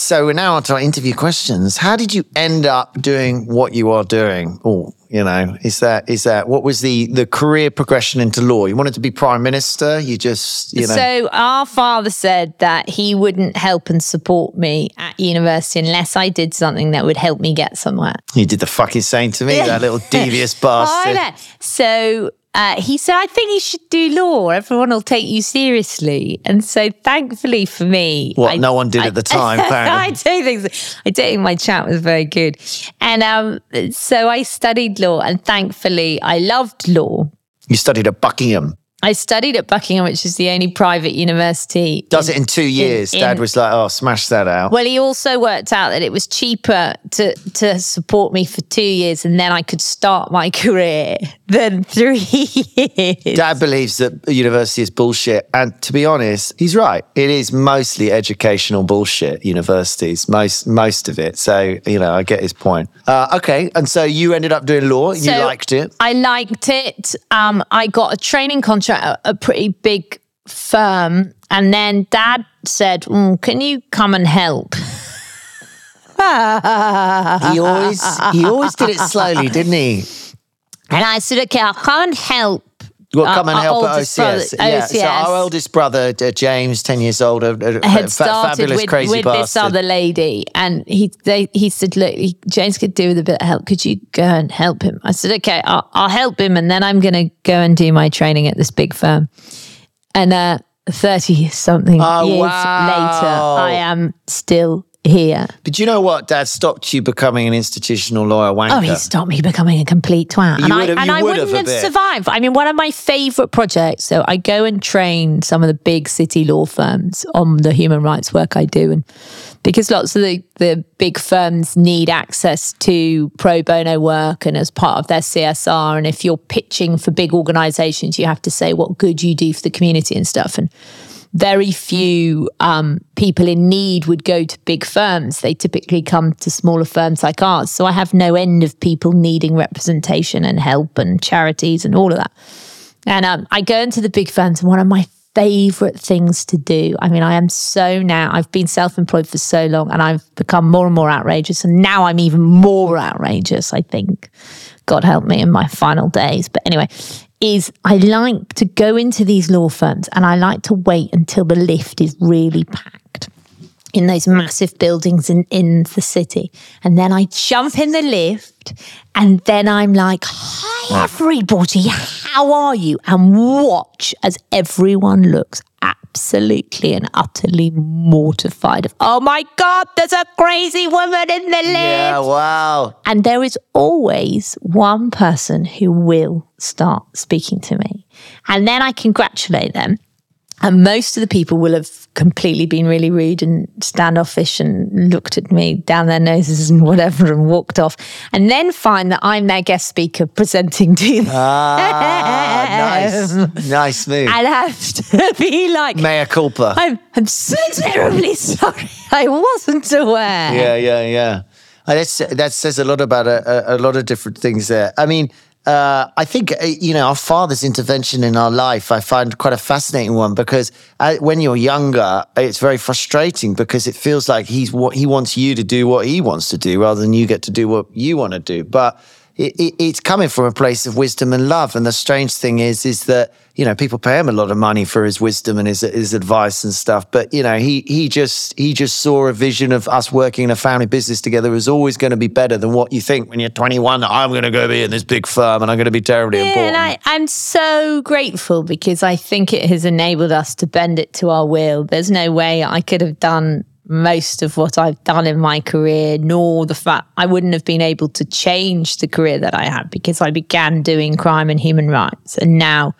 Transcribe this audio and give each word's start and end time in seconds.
so 0.00 0.24
we're 0.24 0.32
now 0.32 0.54
on 0.56 0.62
to 0.64 0.74
our 0.74 0.80
interview 0.80 1.14
questions. 1.14 1.76
How 1.76 1.94
did 1.96 2.14
you 2.14 2.24
end 2.34 2.66
up 2.66 3.00
doing 3.00 3.46
what 3.46 3.74
you 3.74 3.90
are 3.90 4.02
doing? 4.02 4.58
Or, 4.62 4.92
you 5.08 5.22
know, 5.22 5.56
is 5.62 5.80
that 5.80 6.08
is 6.08 6.22
that 6.24 6.48
what 6.48 6.62
was 6.62 6.80
the 6.80 7.06
the 7.08 7.26
career 7.26 7.70
progression 7.70 8.20
into 8.20 8.40
law? 8.40 8.66
You 8.66 8.76
wanted 8.76 8.94
to 8.94 9.00
be 9.00 9.10
prime 9.10 9.42
minister. 9.42 10.00
You 10.00 10.16
just 10.16 10.72
you 10.72 10.86
know. 10.86 10.94
So 10.94 11.28
our 11.32 11.66
father 11.66 12.10
said 12.10 12.58
that 12.60 12.88
he 12.88 13.14
wouldn't 13.14 13.56
help 13.56 13.90
and 13.90 14.02
support 14.02 14.56
me 14.56 14.88
at 14.96 15.18
university 15.20 15.80
unless 15.80 16.16
I 16.16 16.28
did 16.28 16.54
something 16.54 16.92
that 16.92 17.04
would 17.04 17.16
help 17.18 17.40
me 17.40 17.52
get 17.54 17.76
somewhere. 17.76 18.14
you 18.34 18.46
did 18.46 18.60
the 18.60 18.66
fucking 18.66 19.02
same 19.02 19.32
to 19.32 19.44
me, 19.44 19.56
that 19.56 19.80
little 19.80 20.00
devious 20.10 20.54
bastard. 20.54 21.34
So 21.60 22.30
uh, 22.54 22.80
he 22.80 22.98
said, 22.98 23.14
I 23.16 23.26
think 23.26 23.52
you 23.52 23.60
should 23.60 23.88
do 23.90 24.10
law. 24.14 24.48
Everyone 24.48 24.90
will 24.90 25.02
take 25.02 25.24
you 25.26 25.40
seriously. 25.42 26.40
And 26.44 26.64
so 26.64 26.90
thankfully 27.04 27.64
for 27.64 27.84
me. 27.84 28.32
What 28.36 28.52
I- 28.52 28.56
no 28.56 28.72
one 28.74 28.90
did 28.90 29.02
I- 29.02 29.06
at 29.06 29.14
the 29.14 29.22
time, 29.22 29.60
I 29.60 29.66
apparently. 29.66 30.14
do 30.40 30.44
think 30.44 30.60
so. 30.74 30.98
I 31.06 31.10
don't 31.10 31.26
think 31.26 31.40
my 31.42 31.54
chat 31.54 31.86
was 31.86 32.00
very 32.00 32.24
good. 32.24 32.56
And 33.00 33.22
um, 33.22 33.60
so 33.92 34.28
I 34.28 34.42
studied 34.42 34.98
law 34.98 35.20
and 35.20 35.44
thankfully 35.44 36.20
I 36.22 36.38
loved 36.38 36.88
law. 36.88 37.30
You 37.68 37.76
studied 37.76 38.08
at 38.08 38.20
Buckingham. 38.20 38.74
I 39.02 39.12
studied 39.12 39.56
at 39.56 39.66
Buckingham, 39.66 40.04
which 40.04 40.24
is 40.26 40.36
the 40.36 40.50
only 40.50 40.68
private 40.70 41.12
university. 41.14 42.06
Does 42.10 42.28
it 42.28 42.36
in 42.36 42.44
two 42.44 42.62
years. 42.64 43.14
in- 43.14 43.20
Dad 43.20 43.38
was 43.38 43.56
like, 43.56 43.72
"Oh, 43.72 43.88
smash 43.88 44.28
that 44.28 44.46
out." 44.46 44.72
Well, 44.72 44.84
he 44.84 44.98
also 44.98 45.38
worked 45.38 45.72
out 45.72 45.90
that 45.90 46.02
it 46.02 46.12
was 46.12 46.26
cheaper 46.26 46.94
to 47.12 47.34
to 47.54 47.78
support 47.80 48.32
me 48.32 48.44
for 48.44 48.60
two 48.62 48.82
years, 48.82 49.24
and 49.24 49.38
then 49.40 49.52
I 49.52 49.62
could 49.62 49.80
start 49.80 50.30
my 50.30 50.50
career 50.62 51.16
than 51.46 51.82
three 51.84 52.18
years. 52.76 53.36
Dad 53.36 53.58
believes 53.58 53.96
that 53.98 54.12
university 54.28 54.82
is 54.82 54.90
bullshit, 54.90 55.48
and 55.54 55.80
to 55.82 55.92
be 55.92 56.04
honest, 56.04 56.52
he's 56.58 56.76
right. 56.76 57.04
It 57.14 57.30
is 57.30 57.52
mostly 57.52 58.12
educational 58.12 58.82
bullshit. 58.82 59.44
Universities, 59.44 60.28
most 60.28 60.66
most 60.66 61.08
of 61.08 61.18
it. 61.18 61.38
So 61.38 61.78
you 61.86 61.98
know, 61.98 62.12
I 62.12 62.22
get 62.22 62.40
his 62.40 62.52
point. 62.52 62.88
Uh, 63.06 63.28
okay, 63.38 63.70
and 63.74 63.88
so 63.88 64.04
you 64.04 64.34
ended 64.34 64.52
up 64.52 64.66
doing 64.66 64.88
law. 64.88 65.12
you 65.12 65.30
liked 65.30 65.72
it. 65.72 65.94
I 66.00 66.12
liked 66.12 66.68
it. 66.68 67.14
Um, 67.30 67.64
I 67.70 67.86
got 67.86 68.12
a 68.12 68.16
training 68.16 68.60
contract 68.60 68.89
a 68.90 69.34
pretty 69.34 69.68
big 69.68 70.20
firm, 70.46 71.32
and 71.50 71.72
then 71.72 72.06
Dad 72.10 72.44
said, 72.64 73.02
"Mm, 73.02 73.40
"Can 73.40 73.60
you 73.60 73.80
come 73.90 74.14
and 74.14 74.26
help?" 74.26 74.74
He 77.52 77.58
always 77.58 78.02
he 78.32 78.44
always 78.44 78.74
did 78.74 78.90
it 78.90 78.98
slowly, 78.98 79.48
didn't 79.48 79.72
he? 79.72 80.04
And 80.90 81.04
I 81.04 81.18
said, 81.18 81.38
"Okay, 81.44 81.60
I'll 81.60 81.72
come 81.74 82.02
and 82.10 82.14
help." 82.14 82.64
Well, 83.12 83.26
Our- 83.26 83.34
come 83.34 83.48
and 83.48 83.56
our 83.56 83.62
help 83.64 83.84
at 83.84 83.90
oldest 83.92 84.18
OCS. 84.18 84.54
brother- 84.56 84.70
yeah. 84.70 84.86
So 84.86 85.04
our 85.06 85.36
oldest 85.42 85.72
brother, 85.72 86.14
uh, 86.22 86.30
James, 86.30 86.82
ten 86.84 87.00
years 87.00 87.20
older, 87.20 87.56
uh, 87.60 87.86
had 87.88 88.08
started 88.10 88.56
fabulous, 88.56 88.80
with, 88.82 88.88
crazy 88.88 89.10
with 89.10 89.24
this 89.24 89.56
other 89.56 89.82
lady, 89.82 90.44
and 90.54 90.84
he 90.86 91.10
they, 91.24 91.48
he 91.52 91.70
said, 91.70 91.96
"Look, 91.96 92.14
he, 92.14 92.38
James 92.48 92.78
could 92.78 92.94
do 92.94 93.08
with 93.08 93.18
a 93.18 93.24
bit 93.24 93.40
of 93.42 93.46
help. 93.48 93.66
Could 93.66 93.84
you 93.84 93.96
go 94.12 94.22
and 94.22 94.52
help 94.52 94.82
him?" 94.82 95.00
I 95.02 95.10
said, 95.10 95.32
"Okay, 95.38 95.60
I'll, 95.64 95.88
I'll 95.92 96.08
help 96.08 96.38
him, 96.40 96.56
and 96.56 96.70
then 96.70 96.84
I'm 96.84 97.00
going 97.00 97.14
to 97.14 97.30
go 97.42 97.54
and 97.54 97.76
do 97.76 97.92
my 97.92 98.08
training 98.10 98.46
at 98.46 98.56
this 98.56 98.70
big 98.70 98.94
firm." 98.94 99.28
And 100.14 100.32
uh, 100.32 100.58
thirty 100.88 101.48
something 101.48 102.00
Oh, 102.00 102.24
years 102.26 102.40
wow. 102.40 102.86
later, 102.86 103.62
I 103.62 103.72
am 103.72 104.14
still 104.28 104.86
here. 105.04 105.46
But 105.64 105.78
you 105.78 105.86
know 105.86 106.00
what? 106.00 106.28
Dad 106.28 106.46
stopped 106.46 106.92
you 106.92 107.00
becoming 107.00 107.48
an 107.48 107.54
institutional 107.54 108.26
lawyer 108.26 108.52
wanker. 108.52 108.76
Oh, 108.76 108.80
he 108.80 108.94
stopped 108.96 109.28
me 109.28 109.40
becoming 109.40 109.80
a 109.80 109.84
complete 109.84 110.28
twat. 110.28 110.58
You 110.58 110.64
and 110.64 110.72
I, 110.74 110.80
would've- 110.80 110.98
and 110.98 111.10
I 111.10 111.22
wouldn't 111.22 111.50
a 111.52 111.56
have 111.56 111.68
survived. 111.68 112.28
I 112.28 112.38
mean, 112.38 112.52
one 112.52 112.66
of 112.66 112.76
my 112.76 112.90
favorite 112.90 113.48
projects. 113.48 114.04
So 114.04 114.24
I 114.28 114.36
go 114.36 114.64
and 114.64 114.82
train 114.82 115.40
some 115.42 115.62
of 115.62 115.68
the 115.68 115.74
big 115.74 116.08
city 116.08 116.44
law 116.44 116.66
firms 116.66 117.24
on 117.34 117.56
the 117.58 117.72
human 117.72 118.02
rights 118.02 118.34
work 118.34 118.56
I 118.56 118.66
do. 118.66 118.92
And 118.92 119.04
because 119.62 119.90
lots 119.90 120.14
of 120.16 120.22
the, 120.22 120.42
the 120.56 120.84
big 120.98 121.18
firms 121.18 121.76
need 121.78 122.10
access 122.10 122.74
to 122.80 123.30
pro 123.38 123.62
bono 123.62 123.98
work 124.00 124.44
and 124.44 124.56
as 124.56 124.70
part 124.70 124.98
of 124.98 125.06
their 125.06 125.20
CSR. 125.20 125.96
And 125.96 126.06
if 126.06 126.24
you're 126.26 126.36
pitching 126.36 126.98
for 126.98 127.10
big 127.10 127.32
organizations, 127.32 128.18
you 128.18 128.26
have 128.26 128.42
to 128.42 128.50
say 128.50 128.74
what 128.74 128.98
good 128.98 129.22
you 129.22 129.34
do 129.34 129.54
for 129.54 129.62
the 129.62 129.70
community 129.70 130.14
and 130.14 130.28
stuff. 130.28 130.58
And 130.58 130.70
very 131.34 131.70
few 131.70 132.50
um, 132.58 132.98
people 133.14 133.46
in 133.46 133.68
need 133.68 134.06
would 134.06 134.24
go 134.24 134.44
to 134.44 134.58
big 134.60 134.84
firms. 134.84 135.40
They 135.40 135.54
typically 135.54 136.02
come 136.02 136.32
to 136.34 136.50
smaller 136.50 136.84
firms 136.84 137.22
like 137.22 137.40
ours. 137.40 137.70
So 137.70 137.86
I 137.86 137.92
have 137.92 138.12
no 138.12 138.34
end 138.34 138.64
of 138.64 138.78
people 138.80 139.12
needing 139.12 139.54
representation 139.54 140.44
and 140.44 140.58
help 140.58 140.98
and 140.98 141.22
charities 141.22 141.84
and 141.84 141.94
all 141.94 142.10
of 142.10 142.18
that. 142.18 142.32
And 143.06 143.24
um, 143.24 143.46
I 143.50 143.60
go 143.60 143.80
into 143.80 144.00
the 144.00 144.10
big 144.10 144.28
firms, 144.28 144.60
and 144.60 144.68
one 144.68 144.80
of 144.80 144.86
my 144.86 145.06
favorite 145.34 145.98
things 145.98 146.44
to 146.46 146.58
do. 146.58 146.96
I 147.00 147.08
mean, 147.08 147.22
I 147.22 147.34
am 147.34 147.48
so 147.48 148.02
now, 148.02 148.30
I've 148.32 148.50
been 148.50 148.66
self 148.66 148.98
employed 148.98 149.28
for 149.28 149.38
so 149.38 149.66
long 149.66 149.90
and 149.90 150.02
I've 150.02 150.34
become 150.34 150.68
more 150.68 150.86
and 150.86 150.94
more 150.94 151.10
outrageous. 151.10 151.64
And 151.64 151.76
now 151.76 152.04
I'm 152.04 152.18
even 152.18 152.40
more 152.40 152.98
outrageous, 152.98 153.72
I 153.72 153.82
think. 153.82 154.30
God 154.86 155.04
help 155.04 155.24
me 155.24 155.40
in 155.40 155.50
my 155.50 155.68
final 155.68 156.08
days. 156.08 156.48
But 156.48 156.62
anyway, 156.66 156.88
is 157.40 157.72
I 157.84 157.96
like 157.96 158.54
to 158.54 158.64
go 158.64 158.96
into 158.96 159.24
these 159.24 159.50
law 159.50 159.68
firms 159.68 160.08
and 160.12 160.26
I 160.26 160.36
like 160.36 160.62
to 160.62 160.74
wait 160.74 161.10
until 161.12 161.44
the 161.44 161.56
lift 161.56 162.00
is 162.00 162.16
really 162.20 162.64
packed 162.64 163.30
in 163.92 164.06
those 164.06 164.28
massive 164.28 164.78
buildings 164.78 165.30
in, 165.30 165.44
in 165.50 165.84
the 165.94 166.02
city. 166.02 166.52
And 166.84 166.96
then 166.96 167.12
I 167.12 167.24
jump 167.24 167.78
in 167.78 167.92
the 167.92 168.02
lift 168.02 168.74
and 169.14 169.40
then 169.40 169.68
I'm 169.68 169.94
like, 169.94 170.24
hi, 170.24 171.04
everybody, 171.04 171.88
how 171.88 172.52
are 172.52 172.74
you? 172.74 172.98
And 173.06 173.34
watch 173.34 174.14
as 174.22 174.36
everyone 174.52 175.22
looks 175.32 175.62
absolutely 176.10 176.94
and 176.94 177.08
utterly 177.14 177.70
mortified 177.70 178.84
of, 178.84 178.94
oh 179.00 179.20
my 179.20 179.44
God, 179.56 179.86
there's 179.96 180.12
a 180.12 180.24
crazy 180.36 180.86
woman 180.88 181.30
in 181.30 181.44
the 181.44 181.62
lift. 181.62 181.68
Yeah, 181.68 182.18
wow. 182.18 182.96
And 183.06 183.22
there 183.22 183.42
is 183.44 183.56
always 183.72 184.54
one 184.60 185.10
person 185.10 185.64
who 185.64 185.92
will 185.92 186.48
start 186.58 187.04
speaking 187.16 187.60
to 187.60 187.78
me. 187.78 188.06
And 188.48 188.66
then 188.66 188.82
I 188.82 188.92
congratulate 188.92 189.72
them. 189.72 189.98
And 190.62 190.84
most 190.84 191.16
of 191.16 191.20
the 191.22 191.26
people 191.26 191.58
will 191.58 191.72
have 191.72 191.90
completely 192.14 192.66
been 192.66 192.86
really 192.86 193.10
rude 193.10 193.42
and 193.42 193.66
standoffish 193.80 194.60
and 194.60 195.10
looked 195.12 195.38
at 195.38 195.50
me 195.50 195.76
down 195.76 196.06
their 196.06 196.20
noses 196.20 196.70
and 196.70 196.82
whatever 196.90 197.32
and 197.32 197.46
walked 197.46 197.78
off. 197.78 197.96
And 198.32 198.50
then 198.50 198.72
find 198.72 199.10
that 199.12 199.20
I'm 199.22 199.46
their 199.46 199.62
guest 199.62 199.86
speaker 199.86 200.26
presenting 200.26 200.96
to 200.96 201.22
them. 201.22 201.26
Ah, 201.30 202.66
nice. 202.68 203.30
Nice 203.70 204.08
move. 204.08 204.28
And 204.28 204.46
have 204.46 204.92
to 204.94 205.34
be 205.38 205.72
like, 205.72 205.96
Mea 205.96 206.26
culpa. 206.26 206.74
I'm, 206.76 206.98
I'm 207.14 207.26
so 207.26 207.56
terribly 207.72 208.34
sorry. 208.34 208.88
I 209.12 209.28
wasn't 209.28 209.90
aware. 209.92 210.54
Yeah, 210.54 210.76
yeah, 210.76 211.02
yeah. 211.06 211.42
That's, 211.86 212.18
that 212.18 212.52
says 212.52 212.78
a 212.78 212.84
lot 212.84 213.00
about 213.00 213.26
a, 213.26 213.72
a, 213.72 213.76
a 213.76 213.78
lot 213.78 213.96
of 213.96 214.04
different 214.04 214.38
things 214.38 214.68
there. 214.68 214.92
I 214.98 215.06
mean, 215.06 215.30
uh, 215.66 216.08
I 216.16 216.24
think, 216.24 216.52
uh, 216.52 216.64
you 216.64 216.94
know, 216.94 217.06
our 217.06 217.14
father's 217.14 217.62
intervention 217.62 218.24
in 218.24 218.36
our 218.36 218.50
life, 218.50 218.90
I 218.90 219.00
find 219.00 219.36
quite 219.36 219.52
a 219.52 219.58
fascinating 219.58 220.14
one 220.14 220.34
because 220.34 220.72
uh, 221.00 221.16
when 221.16 221.40
you're 221.40 221.56
younger, 221.56 222.24
it's 222.36 222.58
very 222.58 222.78
frustrating 222.78 223.54
because 223.54 223.86
it 223.86 223.94
feels 223.94 224.28
like 224.28 224.46
he's 224.46 224.72
what 224.72 224.94
he 224.94 225.04
wants 225.04 225.36
you 225.36 225.54
to 225.54 225.62
do 225.62 225.86
what 225.86 226.06
he 226.06 226.22
wants 226.22 226.48
to 226.50 226.58
do 226.58 226.80
rather 226.80 227.00
than 227.00 227.12
you 227.12 227.26
get 227.26 227.42
to 227.42 227.50
do 227.50 227.68
what 227.68 227.86
you 227.94 228.16
want 228.16 228.32
to 228.32 228.38
do. 228.38 228.64
But 228.64 228.98
it, 229.40 229.54
it, 229.58 229.74
it's 229.78 230.00
coming 230.00 230.28
from 230.28 230.44
a 230.44 230.52
place 230.52 230.86
of 230.86 230.96
wisdom 230.96 231.32
and 231.32 231.48
love. 231.48 231.74
And 231.74 231.86
the 231.86 231.92
strange 231.92 232.34
thing 232.34 232.58
is, 232.58 232.84
is 232.84 233.04
that 233.04 233.32
you 233.56 233.64
know 233.64 233.74
people 233.74 233.98
pay 233.98 234.18
him 234.18 234.28
a 234.28 234.32
lot 234.32 234.50
of 234.50 234.56
money 234.56 234.84
for 234.84 235.04
his 235.04 235.20
wisdom 235.20 235.58
and 235.58 235.66
his 235.66 235.80
his 235.80 236.14
advice 236.14 236.62
and 236.64 236.72
stuff. 236.72 237.10
But 237.10 237.32
you 237.32 237.42
know 237.42 237.58
he 237.58 237.82
he 237.86 238.08
just 238.08 238.56
he 238.58 238.74
just 238.74 239.00
saw 239.00 239.26
a 239.26 239.32
vision 239.32 239.72
of 239.72 239.88
us 239.88 240.12
working 240.12 240.44
in 240.44 240.50
a 240.50 240.56
family 240.56 240.86
business 240.86 241.20
together 241.20 241.54
is 241.54 241.68
always 241.68 241.96
going 241.96 242.10
to 242.10 242.16
be 242.16 242.28
better 242.28 242.58
than 242.58 242.72
what 242.72 242.92
you 242.92 243.00
think 243.00 243.30
when 243.30 243.40
you're 243.40 243.48
21. 243.50 244.04
I'm 244.04 244.30
going 244.30 244.42
to 244.42 244.50
go 244.50 244.68
be 244.68 244.82
in 244.82 244.90
this 244.90 245.04
big 245.04 245.26
firm 245.26 245.62
and 245.62 245.70
I'm 245.70 245.78
going 245.78 245.86
to 245.86 245.90
be 245.90 246.00
terribly 246.02 246.38
Yeah, 246.38 246.46
important. 246.46 246.76
and 246.76 246.76
I, 246.76 246.98
I'm 247.06 247.26
so 247.26 248.02
grateful 248.02 248.62
because 248.62 249.02
I 249.02 249.16
think 249.16 249.52
it 249.52 249.68
has 249.68 249.84
enabled 249.84 250.32
us 250.32 250.54
to 250.56 250.66
bend 250.66 250.98
it 250.98 251.12
to 251.14 251.30
our 251.30 251.46
will. 251.46 251.84
There's 251.84 252.10
no 252.10 252.30
way 252.32 252.62
I 252.62 252.80
could 252.82 253.00
have 253.00 253.18
done 253.18 253.64
most 253.90 254.40
of 254.42 254.56
what 254.56 254.78
I've 254.78 255.02
done 255.02 255.26
in 255.26 255.38
my 255.40 255.60
career, 255.60 256.16
nor 256.16 256.64
the 256.64 256.76
fact 256.76 257.08
I 257.16 257.26
wouldn't 257.26 257.52
have 257.54 257.64
been 257.64 257.80
able 257.80 258.08
to 258.10 258.24
change 258.24 258.98
the 258.98 259.08
career 259.08 259.36
that 259.40 259.52
I 259.52 259.64
had 259.64 259.90
because 259.90 260.20
I 260.20 260.30
began 260.30 260.80
doing 260.80 261.16
crime 261.16 261.50
and 261.50 261.58
human 261.58 261.88
rights 261.88 262.38
and 262.38 262.56
now 262.56 262.94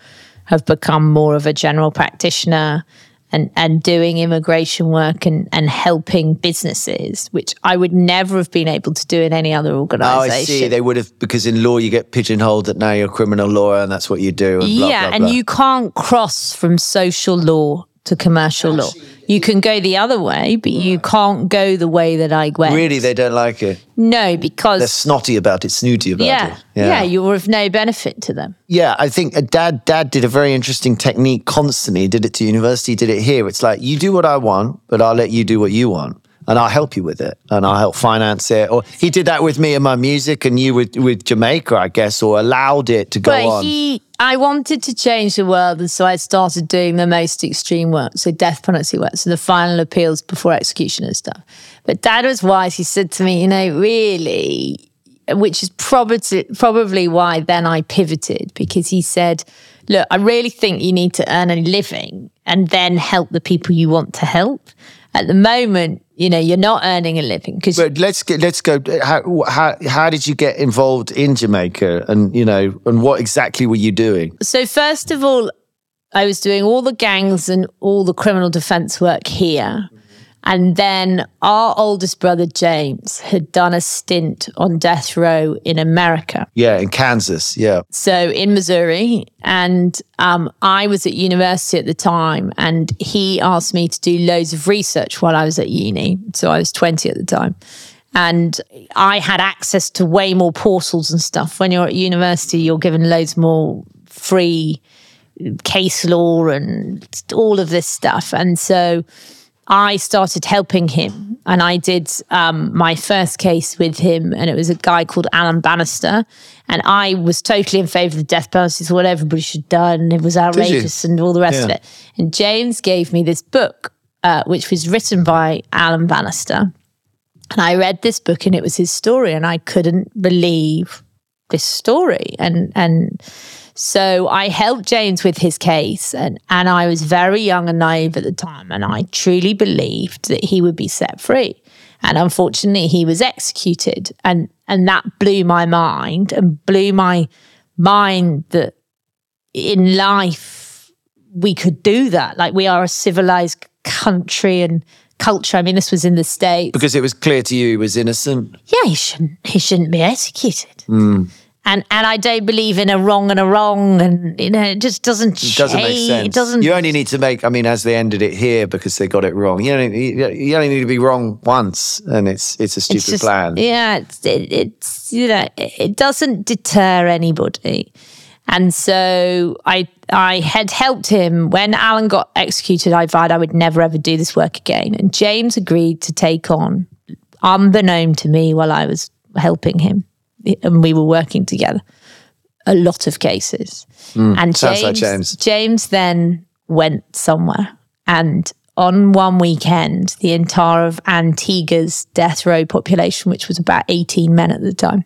have 0.46 0.66
become 0.66 1.08
more 1.08 1.36
of 1.36 1.46
a 1.46 1.52
general 1.52 1.92
practitioner 1.92 2.84
and, 3.30 3.52
and 3.54 3.80
doing 3.80 4.18
immigration 4.18 4.88
work 4.88 5.26
and, 5.26 5.48
and 5.52 5.70
helping 5.70 6.34
businesses, 6.34 7.28
which 7.28 7.54
I 7.62 7.76
would 7.76 7.92
never 7.92 8.36
have 8.38 8.50
been 8.50 8.66
able 8.66 8.92
to 8.92 9.06
do 9.06 9.22
in 9.22 9.32
any 9.32 9.54
other 9.54 9.70
Oh, 9.70 9.82
organization. 9.82 10.32
I 10.32 10.42
see. 10.42 10.66
They 10.66 10.80
would 10.80 10.96
have 10.96 11.16
because 11.20 11.46
in 11.46 11.62
law 11.62 11.78
you 11.78 11.90
get 11.90 12.10
pigeonholed 12.10 12.66
that 12.66 12.78
now 12.78 12.90
you're 12.90 13.06
a 13.06 13.12
criminal 13.12 13.46
lawyer 13.46 13.82
and 13.82 13.92
that's 13.92 14.10
what 14.10 14.20
you 14.20 14.32
do. 14.32 14.60
And 14.60 14.76
blah, 14.76 14.88
yeah, 14.88 15.06
blah, 15.06 15.16
and 15.16 15.34
you 15.34 15.44
can't 15.44 15.94
cross 15.94 16.52
from 16.52 16.78
social 16.78 17.36
law 17.36 17.86
to 18.04 18.16
commercial 18.16 18.72
law. 18.72 18.90
You 19.30 19.40
can 19.40 19.60
go 19.60 19.78
the 19.78 19.96
other 19.96 20.20
way, 20.20 20.56
but 20.56 20.72
you 20.72 20.98
can't 20.98 21.48
go 21.48 21.76
the 21.76 21.86
way 21.86 22.16
that 22.16 22.32
I 22.32 22.50
went. 22.58 22.74
really 22.74 22.98
they 22.98 23.14
don't 23.14 23.32
like 23.32 23.62
it. 23.62 23.78
No, 23.96 24.36
because 24.36 24.80
They're 24.80 24.88
snotty 24.88 25.36
about 25.36 25.64
it, 25.64 25.70
snooty 25.70 26.10
about 26.10 26.24
yeah, 26.24 26.56
it. 26.56 26.64
yeah, 26.74 26.86
yeah, 26.86 27.02
you're 27.04 27.36
of 27.36 27.46
no 27.46 27.68
benefit 27.68 28.20
to 28.22 28.34
them. 28.34 28.56
Yeah, 28.66 28.96
I 28.98 29.08
think 29.08 29.36
uh, 29.36 29.42
dad 29.42 29.84
dad 29.84 30.10
did 30.10 30.24
a 30.24 30.28
very 30.28 30.52
interesting 30.52 30.96
technique 30.96 31.44
constantly. 31.44 32.08
Did 32.08 32.24
it 32.24 32.34
to 32.34 32.44
university, 32.44 32.96
did 32.96 33.08
it 33.08 33.22
here. 33.22 33.46
It's 33.46 33.62
like 33.62 33.80
you 33.80 34.00
do 34.00 34.12
what 34.12 34.26
I 34.26 34.36
want, 34.36 34.80
but 34.88 35.00
I'll 35.00 35.14
let 35.14 35.30
you 35.30 35.44
do 35.44 35.60
what 35.60 35.70
you 35.70 35.90
want. 35.90 36.20
And 36.48 36.58
I'll 36.58 36.68
help 36.68 36.96
you 36.96 37.02
with 37.02 37.20
it, 37.20 37.38
and 37.50 37.64
I'll 37.64 37.76
help 37.76 37.94
finance 37.94 38.50
it. 38.50 38.70
Or 38.70 38.82
he 38.98 39.10
did 39.10 39.26
that 39.26 39.42
with 39.42 39.58
me 39.58 39.74
and 39.74 39.84
my 39.84 39.96
music, 39.96 40.44
and 40.44 40.58
you 40.58 40.74
with 40.74 40.96
with 40.96 41.24
Jamaica, 41.24 41.76
I 41.76 41.88
guess, 41.88 42.22
or 42.22 42.38
allowed 42.38 42.90
it 42.90 43.10
to 43.12 43.20
go 43.20 43.32
but 43.32 43.46
on. 43.46 43.64
he, 43.64 44.02
I 44.18 44.36
wanted 44.36 44.82
to 44.84 44.94
change 44.94 45.36
the 45.36 45.46
world, 45.46 45.80
and 45.80 45.90
so 45.90 46.06
I 46.06 46.16
started 46.16 46.68
doing 46.68 46.96
the 46.96 47.06
most 47.06 47.44
extreme 47.44 47.90
work, 47.90 48.12
so 48.16 48.30
death 48.30 48.62
penalty 48.62 48.98
work, 48.98 49.16
so 49.16 49.30
the 49.30 49.36
final 49.36 49.80
appeals 49.80 50.22
before 50.22 50.52
execution 50.52 51.04
and 51.04 51.16
stuff. 51.16 51.42
But 51.84 52.02
Dad 52.02 52.24
was 52.24 52.42
wise. 52.42 52.74
He 52.74 52.84
said 52.84 53.10
to 53.12 53.24
me, 53.24 53.42
you 53.42 53.48
know, 53.48 53.78
really, 53.78 54.90
which 55.28 55.62
is 55.62 55.70
probably 55.70 56.44
probably 56.56 57.08
why 57.08 57.40
then 57.40 57.66
I 57.66 57.82
pivoted 57.82 58.52
because 58.54 58.88
he 58.88 59.02
said, 59.02 59.44
look, 59.88 60.06
I 60.10 60.16
really 60.16 60.50
think 60.50 60.82
you 60.82 60.92
need 60.92 61.14
to 61.14 61.32
earn 61.32 61.50
a 61.50 61.56
living 61.56 62.30
and 62.46 62.68
then 62.68 62.96
help 62.96 63.30
the 63.30 63.40
people 63.40 63.74
you 63.74 63.88
want 63.88 64.14
to 64.14 64.26
help. 64.26 64.70
At 65.14 65.26
the 65.26 65.34
moment, 65.34 66.04
you 66.20 66.28
know, 66.28 66.38
you're 66.38 66.58
not 66.58 66.82
earning 66.84 67.18
a 67.18 67.22
living 67.22 67.54
because 67.54 67.78
but 67.78 67.96
let's 67.96 68.22
get 68.22 68.40
let's 68.42 68.60
go. 68.60 68.78
How, 69.02 69.42
how 69.48 69.76
how 69.88 70.10
did 70.10 70.26
you 70.26 70.34
get 70.34 70.58
involved 70.58 71.10
in 71.12 71.34
Jamaica, 71.34 72.04
and 72.08 72.36
you 72.36 72.44
know, 72.44 72.78
and 72.84 73.02
what 73.02 73.20
exactly 73.20 73.66
were 73.66 73.76
you 73.76 73.90
doing? 73.90 74.36
So 74.42 74.66
first 74.66 75.10
of 75.10 75.24
all, 75.24 75.50
I 76.12 76.26
was 76.26 76.38
doing 76.38 76.62
all 76.62 76.82
the 76.82 76.92
gangs 76.92 77.48
and 77.48 77.66
all 77.80 78.04
the 78.04 78.12
criminal 78.12 78.50
defense 78.50 79.00
work 79.00 79.26
here. 79.26 79.88
And 80.44 80.76
then 80.76 81.26
our 81.42 81.74
oldest 81.76 82.18
brother, 82.18 82.46
James, 82.46 83.20
had 83.20 83.52
done 83.52 83.74
a 83.74 83.80
stint 83.80 84.48
on 84.56 84.78
death 84.78 85.16
row 85.16 85.56
in 85.64 85.78
America. 85.78 86.46
Yeah, 86.54 86.78
in 86.78 86.88
Kansas. 86.88 87.56
Yeah. 87.56 87.82
So 87.90 88.30
in 88.30 88.54
Missouri. 88.54 89.26
And 89.42 90.00
um, 90.18 90.50
I 90.62 90.86
was 90.86 91.06
at 91.06 91.12
university 91.12 91.78
at 91.78 91.86
the 91.86 91.94
time. 91.94 92.52
And 92.56 92.92
he 92.98 93.40
asked 93.40 93.74
me 93.74 93.88
to 93.88 94.00
do 94.00 94.18
loads 94.18 94.52
of 94.52 94.66
research 94.66 95.20
while 95.20 95.36
I 95.36 95.44
was 95.44 95.58
at 95.58 95.68
uni. 95.68 96.18
So 96.34 96.50
I 96.50 96.58
was 96.58 96.72
20 96.72 97.10
at 97.10 97.16
the 97.16 97.24
time. 97.24 97.54
And 98.14 98.60
I 98.96 99.18
had 99.18 99.40
access 99.40 99.88
to 99.90 100.06
way 100.06 100.34
more 100.34 100.52
portals 100.52 101.10
and 101.10 101.20
stuff. 101.20 101.60
When 101.60 101.70
you're 101.70 101.86
at 101.86 101.94
university, 101.94 102.58
you're 102.58 102.78
given 102.78 103.08
loads 103.08 103.36
more 103.36 103.84
free 104.06 104.80
case 105.64 106.04
law 106.04 106.48
and 106.48 107.06
all 107.32 107.60
of 107.60 107.70
this 107.70 107.86
stuff. 107.86 108.34
And 108.34 108.58
so 108.58 109.04
I 109.70 109.96
started 109.96 110.44
helping 110.44 110.88
him 110.88 111.38
and 111.46 111.62
I 111.62 111.76
did 111.76 112.10
um, 112.30 112.76
my 112.76 112.96
first 112.96 113.38
case 113.38 113.78
with 113.78 113.98
him. 113.98 114.34
And 114.34 114.50
it 114.50 114.56
was 114.56 114.68
a 114.68 114.74
guy 114.74 115.04
called 115.04 115.28
Alan 115.32 115.60
Bannister. 115.60 116.24
And 116.68 116.82
I 116.84 117.14
was 117.14 117.40
totally 117.40 117.78
in 117.78 117.86
favor 117.86 118.14
of 118.14 118.16
the 118.16 118.24
death 118.24 118.50
penalty. 118.50 118.82
So 118.82 118.94
what 118.96 119.06
everybody 119.06 119.40
should 119.40 119.60
have 119.62 119.68
done. 119.68 120.00
And 120.00 120.12
it 120.12 120.22
was 120.22 120.36
outrageous 120.36 121.04
and 121.04 121.20
all 121.20 121.32
the 121.32 121.40
rest 121.40 121.60
Yeah. 121.60 121.64
of 121.64 121.70
it. 121.70 121.84
And 122.18 122.34
James 122.34 122.80
gave 122.80 123.12
me 123.12 123.22
this 123.22 123.42
book, 123.42 123.92
uh, 124.24 124.42
which 124.46 124.70
was 124.70 124.88
written 124.88 125.22
by 125.22 125.62
Alan 125.72 126.08
Bannister. 126.08 126.72
And 127.52 127.60
I 127.60 127.76
read 127.76 128.02
this 128.02 128.18
book 128.18 128.46
and 128.46 128.54
it 128.56 128.62
was 128.62 128.76
his 128.76 128.90
story. 128.90 129.32
And 129.32 129.46
I 129.46 129.58
couldn't 129.58 130.20
believe 130.20 131.04
this 131.50 131.64
story. 131.64 132.34
And, 132.40 132.72
and, 132.74 133.22
so 133.82 134.28
I 134.28 134.50
helped 134.50 134.84
James 134.86 135.24
with 135.24 135.38
his 135.38 135.56
case, 135.56 136.12
and, 136.12 136.38
and 136.50 136.68
I 136.68 136.86
was 136.86 137.00
very 137.00 137.40
young 137.40 137.66
and 137.66 137.78
naive 137.78 138.14
at 138.14 138.24
the 138.24 138.30
time, 138.30 138.70
and 138.70 138.84
I 138.84 139.04
truly 139.10 139.54
believed 139.54 140.28
that 140.28 140.44
he 140.44 140.60
would 140.60 140.76
be 140.76 140.86
set 140.86 141.18
free. 141.18 141.62
And 142.02 142.18
unfortunately, 142.18 142.88
he 142.88 143.06
was 143.06 143.22
executed, 143.22 144.12
and 144.22 144.50
and 144.68 144.86
that 144.86 145.06
blew 145.18 145.44
my 145.44 145.64
mind 145.64 146.30
and 146.30 146.62
blew 146.66 146.92
my 146.92 147.26
mind 147.78 148.44
that 148.50 148.74
in 149.54 149.96
life 149.96 150.90
we 151.34 151.54
could 151.54 151.82
do 151.82 152.10
that. 152.10 152.36
Like 152.36 152.52
we 152.52 152.66
are 152.66 152.82
a 152.82 152.88
civilized 152.88 153.66
country 153.84 154.60
and 154.60 154.84
culture. 155.18 155.56
I 155.56 155.62
mean, 155.62 155.74
this 155.74 155.90
was 155.90 156.04
in 156.04 156.16
the 156.16 156.24
states. 156.24 156.74
Because 156.74 156.94
it 156.94 157.00
was 157.00 157.14
clear 157.14 157.42
to 157.44 157.56
you 157.56 157.68
he 157.68 157.76
was 157.78 157.96
innocent. 157.96 158.56
Yeah, 158.66 158.90
he 158.90 158.94
shouldn't. 158.94 159.38
He 159.44 159.58
shouldn't 159.58 159.90
be 159.90 160.02
executed. 160.02 160.82
Hmm. 160.82 161.24
And 161.64 161.84
and 161.90 162.06
I 162.06 162.16
don't 162.16 162.46
believe 162.46 162.78
in 162.78 162.88
a 162.88 162.98
wrong 162.98 163.30
and 163.30 163.38
a 163.38 163.44
wrong, 163.44 164.00
and 164.00 164.40
you 164.40 164.50
know, 164.50 164.62
it 164.62 164.80
just 164.80 165.02
doesn't. 165.02 165.42
It 165.42 165.56
doesn't 165.56 165.76
make 165.76 166.08
sense. 166.08 166.28
It 166.28 166.32
doesn't. 166.32 166.62
You 166.62 166.72
only 166.72 166.90
need 166.90 167.08
to 167.08 167.18
make. 167.18 167.44
I 167.44 167.50
mean, 167.50 167.66
as 167.66 167.82
they 167.82 167.96
ended 167.96 168.22
it 168.22 168.32
here 168.32 168.66
because 168.66 168.96
they 168.96 169.06
got 169.06 169.24
it 169.24 169.34
wrong. 169.34 169.62
You 169.62 169.74
only 169.74 170.14
you 170.34 170.54
only 170.56 170.68
need 170.68 170.80
to 170.80 170.86
be 170.86 170.98
wrong 170.98 171.38
once, 171.42 172.00
and 172.00 172.28
it's 172.28 172.58
it's 172.58 172.78
a 172.78 172.80
stupid 172.80 172.96
it's 172.96 173.06
just, 173.06 173.22
plan. 173.22 173.56
Yeah, 173.58 173.98
it's, 173.98 174.24
it, 174.24 174.52
it's 174.52 175.12
you 175.12 175.28
know, 175.28 175.46
it 175.56 175.96
doesn't 175.96 176.46
deter 176.46 177.06
anybody. 177.06 177.92
And 178.48 178.74
so 178.74 179.56
I 179.66 179.86
I 180.12 180.40
had 180.40 180.70
helped 180.70 181.06
him 181.06 181.50
when 181.50 181.74
Alan 181.74 182.08
got 182.08 182.30
executed. 182.34 182.92
I 182.92 183.06
vowed 183.06 183.30
I 183.30 183.38
would 183.38 183.54
never 183.54 183.80
ever 183.80 183.98
do 183.98 184.16
this 184.16 184.34
work 184.34 184.56
again. 184.56 184.94
And 184.94 185.12
James 185.12 185.56
agreed 185.56 186.00
to 186.02 186.12
take 186.12 186.50
on, 186.50 186.86
unbeknown 187.42 188.14
to 188.14 188.28
me, 188.28 188.54
while 188.54 188.72
I 188.72 188.86
was 188.86 189.10
helping 189.36 189.78
him, 189.78 190.04
and 190.62 190.82
we 190.82 190.92
were 190.92 191.04
working 191.04 191.44
together, 191.46 191.80
a 192.66 192.74
lot 192.74 193.06
of 193.06 193.18
cases. 193.18 193.86
and 194.14 194.36
Hmm, 194.36 194.52
sounds 194.52 194.82
like 194.82 194.94
James. 194.96 195.36
James 195.36 195.88
then 195.88 196.46
went 196.68 197.16
somewhere 197.16 197.78
and 198.06 198.52
on 198.76 199.12
one 199.12 199.38
weekend, 199.38 200.16
the 200.20 200.32
entire 200.32 200.86
of 200.86 201.00
Antigua's 201.06 202.06
death 202.14 202.46
row 202.46 202.64
population, 202.64 203.30
which 203.30 203.46
was 203.46 203.58
about 203.58 203.84
18 203.88 204.34
men 204.34 204.50
at 204.50 204.62
the 204.62 204.72
time, 204.72 205.04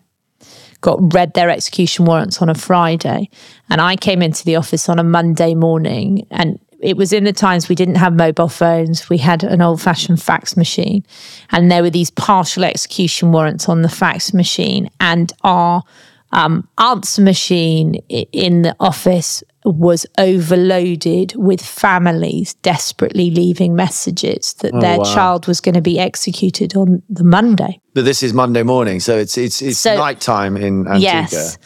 got 0.81 1.13
read 1.13 1.33
their 1.33 1.49
execution 1.49 2.05
warrants 2.05 2.41
on 2.41 2.49
a 2.49 2.55
Friday. 2.55 3.29
And 3.69 3.81
I 3.81 3.95
came 3.95 4.21
into 4.21 4.45
the 4.45 4.55
office 4.55 4.87
on 4.87 4.97
a 4.97 5.03
Monday 5.03 5.55
morning 5.55 6.25
and 6.31 6.59
it 6.79 6.97
was 6.97 7.13
in 7.13 7.23
the 7.23 7.33
times 7.33 7.69
we 7.69 7.75
didn't 7.75 7.95
have 7.95 8.13
mobile 8.13 8.49
phones. 8.49 9.09
We 9.09 9.17
had 9.17 9.43
an 9.43 9.61
old 9.61 9.81
fashioned 9.81 10.21
fax 10.21 10.55
machine. 10.57 11.05
And 11.51 11.71
there 11.71 11.81
were 11.81 11.89
these 11.89 12.11
partial 12.11 12.63
execution 12.63 13.31
warrants 13.31 13.69
on 13.69 13.81
the 13.81 13.89
fax 13.89 14.33
machine. 14.33 14.89
And 14.99 15.31
our 15.43 15.83
um, 16.31 16.67
answer 16.77 17.21
machine 17.21 17.95
in 18.09 18.63
the 18.63 18.75
office 18.79 19.43
was 19.63 20.05
overloaded 20.17 21.33
with 21.35 21.61
families 21.61 22.53
desperately 22.55 23.31
leaving 23.31 23.75
messages 23.75 24.53
that 24.55 24.71
their 24.79 24.99
wow. 24.99 25.03
child 25.03 25.47
was 25.47 25.59
going 25.59 25.73
to 25.73 25.81
be 25.81 25.97
executed 25.99 26.75
on 26.75 27.01
the 27.09 27.23
Monday. 27.23 27.79
But 27.93 28.05
this 28.05 28.21
is 28.21 28.33
Monday 28.33 28.63
morning, 28.63 28.99
so 28.99 29.17
it's 29.17 29.37
it's 29.37 29.61
it's 29.61 29.79
So- 29.79 29.95
nighttime 29.97 30.55
in 30.57 30.87
Antigua. 30.87 30.99
Yes. 30.99 31.57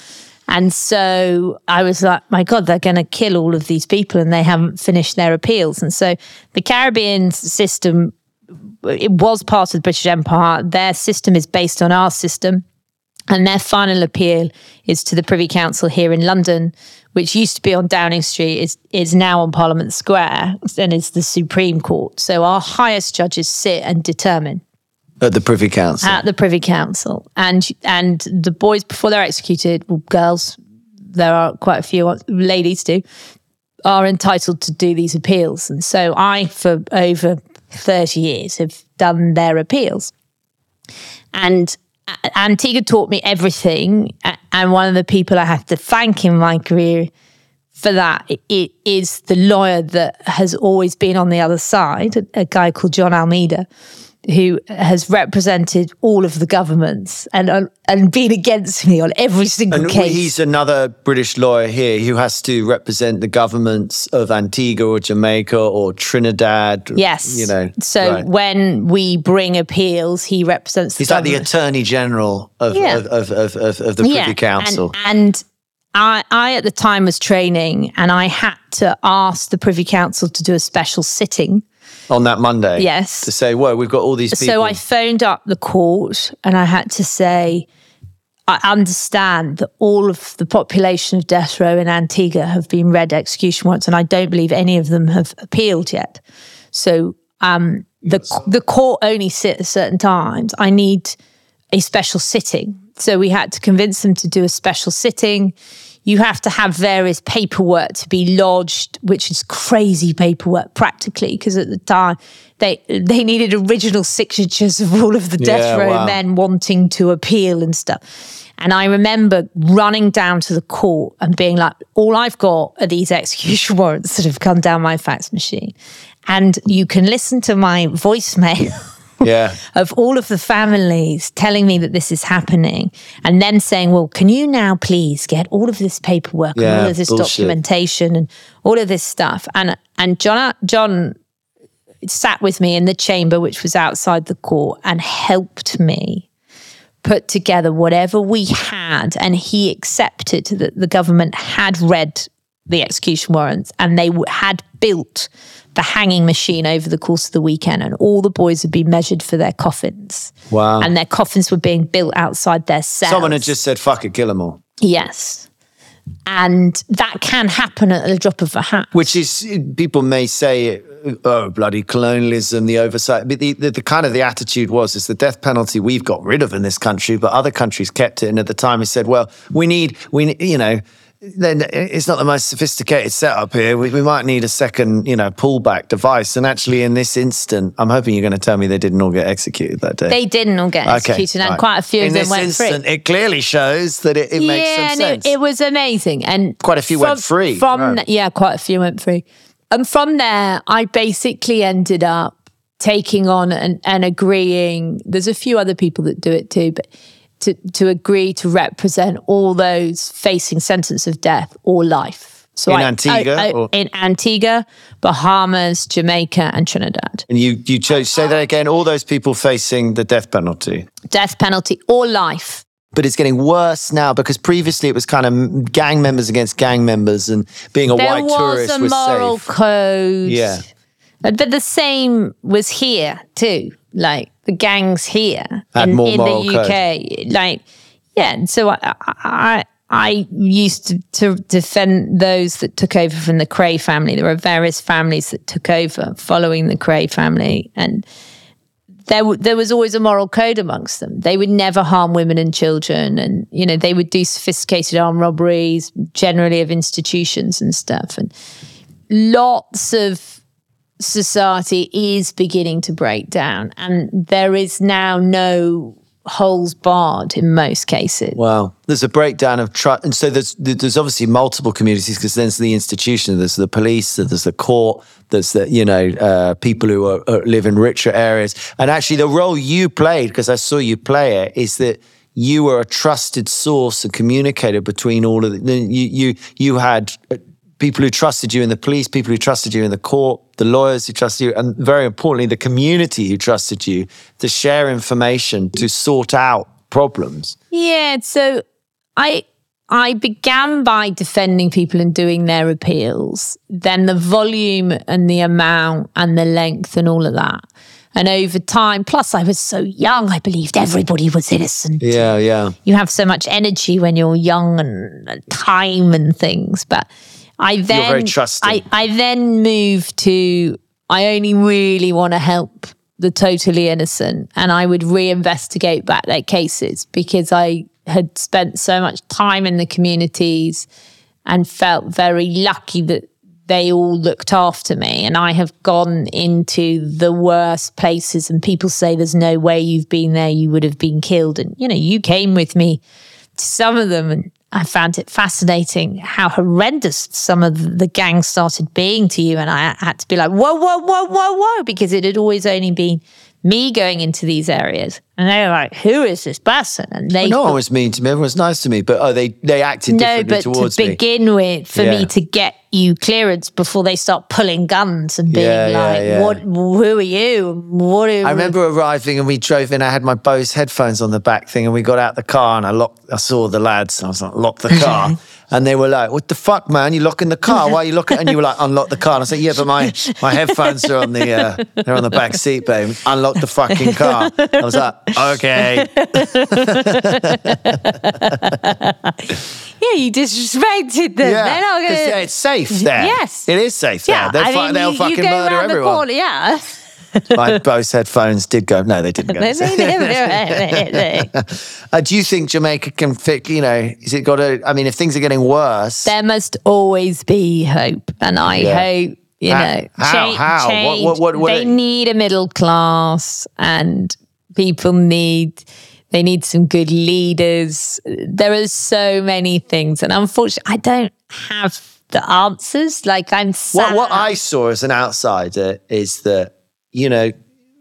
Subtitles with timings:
[0.49, 4.19] And so I was like, my God, they're going to kill all of these people
[4.19, 5.83] and they haven't finished their appeals.
[5.83, 6.15] And so
[6.53, 8.13] the Caribbean system,
[8.83, 10.63] it was part of the British Empire.
[10.63, 12.65] Their system is based on our system.
[13.27, 14.49] And their final appeal
[14.85, 16.73] is to the Privy Council here in London,
[17.13, 21.11] which used to be on Downing Street, is, is now on Parliament Square and is
[21.11, 22.19] the Supreme Court.
[22.19, 24.61] So our highest judges sit and determine
[25.21, 26.09] At the Privy Council.
[26.09, 30.57] at the Privy Council, and and the boys before they're executed, well, girls,
[30.97, 33.01] there are quite a few ladies too,
[33.85, 37.37] are entitled to do these appeals, and so I, for over
[37.69, 40.11] thirty years, have done their appeals,
[41.33, 41.75] and.
[42.07, 44.11] Uh, Antigua taught me everything,
[44.51, 47.07] and one of the people I have to thank in my career
[47.71, 48.69] for that i- i-
[49.27, 53.67] the lawyer that has always been on the other side, a guy called John Almeida,
[54.25, 59.45] who has represented all of the governments and uh, and been against me on every
[59.45, 60.13] single and case.
[60.13, 65.57] he's another British lawyer here who has to represent the governments of Antigua or Jamaica
[65.57, 66.91] or Trinidad.
[66.95, 67.71] yes, You know.
[67.79, 68.25] So right.
[68.25, 70.95] when we bring appeals, he represents.
[70.95, 71.35] The He's like the.
[71.35, 72.97] Attorney General of, Yeah.
[72.97, 74.91] of, of, of, of, of the Privy Council.
[75.05, 75.43] And, and
[75.95, 80.27] I, I at the time was training, and I had to ask the Privy Council
[80.27, 81.63] to do a special sitting.
[82.09, 82.81] On that Monday.
[82.81, 83.21] Yes.
[83.21, 84.53] To say, whoa, we've got all these people.
[84.53, 87.67] So I phoned up the court, and I had to say.
[88.47, 93.13] I understand that all of the population of death row in Antigua have been read
[93.13, 96.19] execution warrants, and I don't believe any of them have appealed yet.
[96.71, 100.55] So um, the the court only sit at certain times.
[100.57, 101.15] I need
[101.71, 102.79] a special sitting.
[102.95, 105.53] So we had to convince them to do a special sitting.
[106.03, 111.57] You have to have various paperwork to be lodged, which is crazy paperwork practically, because
[111.57, 112.17] at the time
[112.59, 116.05] they they needed original signatures of all of the death Yeah, row wow.
[116.05, 118.45] men wanting to appeal and stuff.
[118.57, 122.87] And I remember running down to the court and being like, all I've got are
[122.87, 125.73] these execution warrants that have come down my fax machine.
[126.27, 128.71] And you can listen to my voicemail
[129.23, 129.55] Yeah.
[129.75, 132.91] of all of the families telling me that this is happening
[133.23, 136.89] and then saying, well, can you now please get all of this paperwork and all
[136.89, 137.27] of this bullshit.
[137.27, 138.31] documentation and
[138.63, 139.47] all of this stuff?
[139.55, 141.15] And and John John
[142.07, 146.29] sat with me in the chamber, which was outside the court, and helped me
[147.03, 149.15] put together whatever we had.
[149.17, 152.27] And he accepted that the government had read
[152.65, 155.27] the execution warrants and they had built
[155.75, 157.83] the hanging machine over the course of the weekend.
[157.83, 160.33] And all the boys would be measured for their coffins.
[160.51, 160.81] Wow.
[160.81, 163.11] And their coffins were being built outside their cells.
[163.11, 164.61] Someone had just said, fuck it, kill them all.
[164.81, 165.49] Yes.
[166.25, 168.87] And that can happen at the drop of a hat.
[168.93, 169.47] Which is,
[169.77, 170.81] people may say,
[171.23, 173.27] oh, bloody colonialism, the oversight.
[173.27, 176.23] But the, the, the kind of the attitude was, is the death penalty we've got
[176.23, 178.29] rid of in this country, but other countries kept it.
[178.29, 180.79] And at the time, he said, well, we need, we, you know,
[181.21, 183.77] then it's not the most sophisticated setup here.
[183.77, 186.37] We, we might need a second, you know, pullback device.
[186.37, 189.11] And actually, in this instant, I'm hoping you're going to tell me they didn't all
[189.11, 190.09] get executed that day.
[190.09, 191.59] They didn't all get executed, and right.
[191.59, 192.93] quite a few in of them this went instant, free.
[192.93, 195.25] It clearly shows that it, it makes yeah, some and sense.
[195.25, 198.07] it, it was amazing, and Quite a few went free, From right.
[198.07, 199.25] yeah, quite a few went free,
[199.71, 202.49] and from there, I basically ended up
[202.79, 205.01] taking on and, and agreeing.
[205.03, 206.87] There's a few other people that do it too, but
[207.39, 212.47] to to agree to represent all those facing sentence of death or life.
[212.55, 214.65] So In I- Antigua, I- I- or- in Antigua,
[214.99, 217.23] Bahamas, Jamaica, and Trinidad.
[217.29, 220.87] and you, you chose, say that again, all those people facing the death penalty.
[221.09, 222.63] Death penalty or life.
[222.95, 226.83] but it's getting worse now because previously it was kind of gang members against gang
[226.85, 229.47] members and being a there white was tourist a was moral safe.
[229.55, 230.29] code.
[230.31, 230.57] Yeah.
[231.21, 233.71] But the same was here too.
[233.93, 237.31] Like the gangs here Had in, more in the UK.
[237.31, 237.61] Like
[238.15, 243.37] yeah, and so I I I used to, to defend those that took over from
[243.37, 244.15] the Kray family.
[244.15, 248.05] There were various families that took over following the Kray family, and
[249.05, 251.19] there w- there was always a moral code amongst them.
[251.19, 255.19] They would never harm women and children, and you know they would do sophisticated armed
[255.19, 258.17] robberies, generally of institutions and stuff.
[258.17, 258.33] And
[259.11, 260.38] lots of
[260.99, 267.87] society is beginning to break down, and there is now no holes barred in most
[267.87, 268.33] cases.
[268.35, 268.73] Wow.
[268.87, 270.03] There's a breakdown of trust.
[270.03, 274.43] And so there's there's obviously multiple communities because there's the institution, there's the police, there's
[274.43, 278.55] the court, there's the, you know, uh, people who are, are, live in richer areas.
[278.77, 282.01] And actually, the role you played, because I saw you play it, is that
[282.35, 285.73] you were a trusted source and communicator between all of the.
[285.73, 287.37] You, you, you had uh,
[287.79, 290.65] people who trusted you in the police, people who trusted you in the court, the
[290.65, 294.05] lawyers who trusted you, and very importantly, the community who trusted you
[294.37, 297.57] to share information, to sort out problems.
[297.71, 298.61] Yeah, so
[299.17, 299.45] I
[299.89, 303.57] I began by defending people and doing their appeals.
[303.69, 307.63] Then the volume and the amount and the length and all of that.
[308.15, 312.01] And over time, plus I was so young, I believed everybody was innocent.
[312.01, 312.71] Yeah, yeah.
[312.83, 316.85] You have so much energy when you're young and time and things.
[316.85, 317.09] But
[317.59, 318.69] I then very trusting.
[318.69, 320.77] I, I then moved to
[321.09, 322.87] I only really want to help
[323.17, 329.01] the totally innocent and I would reinvestigate back their cases because I had spent so
[329.01, 330.87] much time in the communities
[331.45, 333.29] and felt very lucky that
[333.65, 335.25] they all looked after me.
[335.25, 340.09] And I have gone into the worst places and people say there's no way you've
[340.09, 340.49] been there.
[340.49, 341.59] You would have been killed.
[341.59, 343.01] And you know you came with me
[343.57, 348.43] to some of them and I found it fascinating how horrendous some of the gang
[348.43, 349.57] started being to you.
[349.57, 352.65] And I had to be like, whoa, whoa, whoa, whoa, whoa, because it had always
[352.67, 353.21] only been
[353.63, 355.21] me going into these areas.
[355.37, 357.07] And they were like, who is this person?
[357.11, 358.29] And they No one was mean to me.
[358.29, 360.97] Everyone was nice to me, but oh, they they acted no, differently but to towards
[360.97, 361.09] me.
[361.09, 362.11] begin with, for Yeah.
[362.19, 366.21] me to get you clearance before they start pulling guns and being Yeah, yeah, like,
[366.21, 366.41] yeah.
[366.41, 366.57] "What?
[366.59, 367.83] Who are you?
[367.87, 370.01] What?" Are I remember arriving and we drove in.
[370.01, 372.77] I had my Bose headphones on the back thing, and we got out the car
[372.77, 373.31] and I locked.
[373.31, 374.19] I saw the lads.
[374.19, 375.37] And I was like, lock the car.
[375.71, 377.13] And they were like, "What the fuck, man?
[377.13, 377.89] You locking the car?
[377.91, 379.73] Why are you locking?" And you were like, "Unlock the car." And I said, "Yeah,
[379.77, 380.11] but my
[380.41, 383.13] my headphones are on the uh, they're on the back seat, babe.
[383.25, 386.07] Unlock the fucking car." I was like, "Okay."
[390.01, 391.51] Yeah, you disrespected them.
[391.51, 392.19] Yeah, They're not gonna.
[392.29, 393.25] yeah, it's safe there.
[393.25, 393.67] Yes.
[393.67, 394.63] it is safe Yeah, there.
[394.63, 396.79] They'll, I fu- they'll you, fucking you go murder around the corner, yeah.
[397.55, 399.03] My Bose headphones did go.
[399.03, 399.59] No, they didn't go.
[402.13, 403.69] uh, do you think Jamaica can fix?
[403.69, 404.81] You know, is it got to?
[404.85, 408.99] I mean, if things are getting worse, there must always be hope, and I yeah.
[408.99, 410.57] hope you how, know how, change.
[410.57, 410.87] How?
[410.87, 411.25] change.
[411.25, 414.35] What, what, what, they need a middle class, and
[414.75, 415.83] people need
[416.31, 418.19] they need some good leaders.
[418.25, 423.25] There are so many things, and unfortunately, I don't have the answers.
[423.25, 424.15] Like I'm sad.
[424.15, 426.78] What, what I saw as an outsider is that
[427.11, 427.51] you know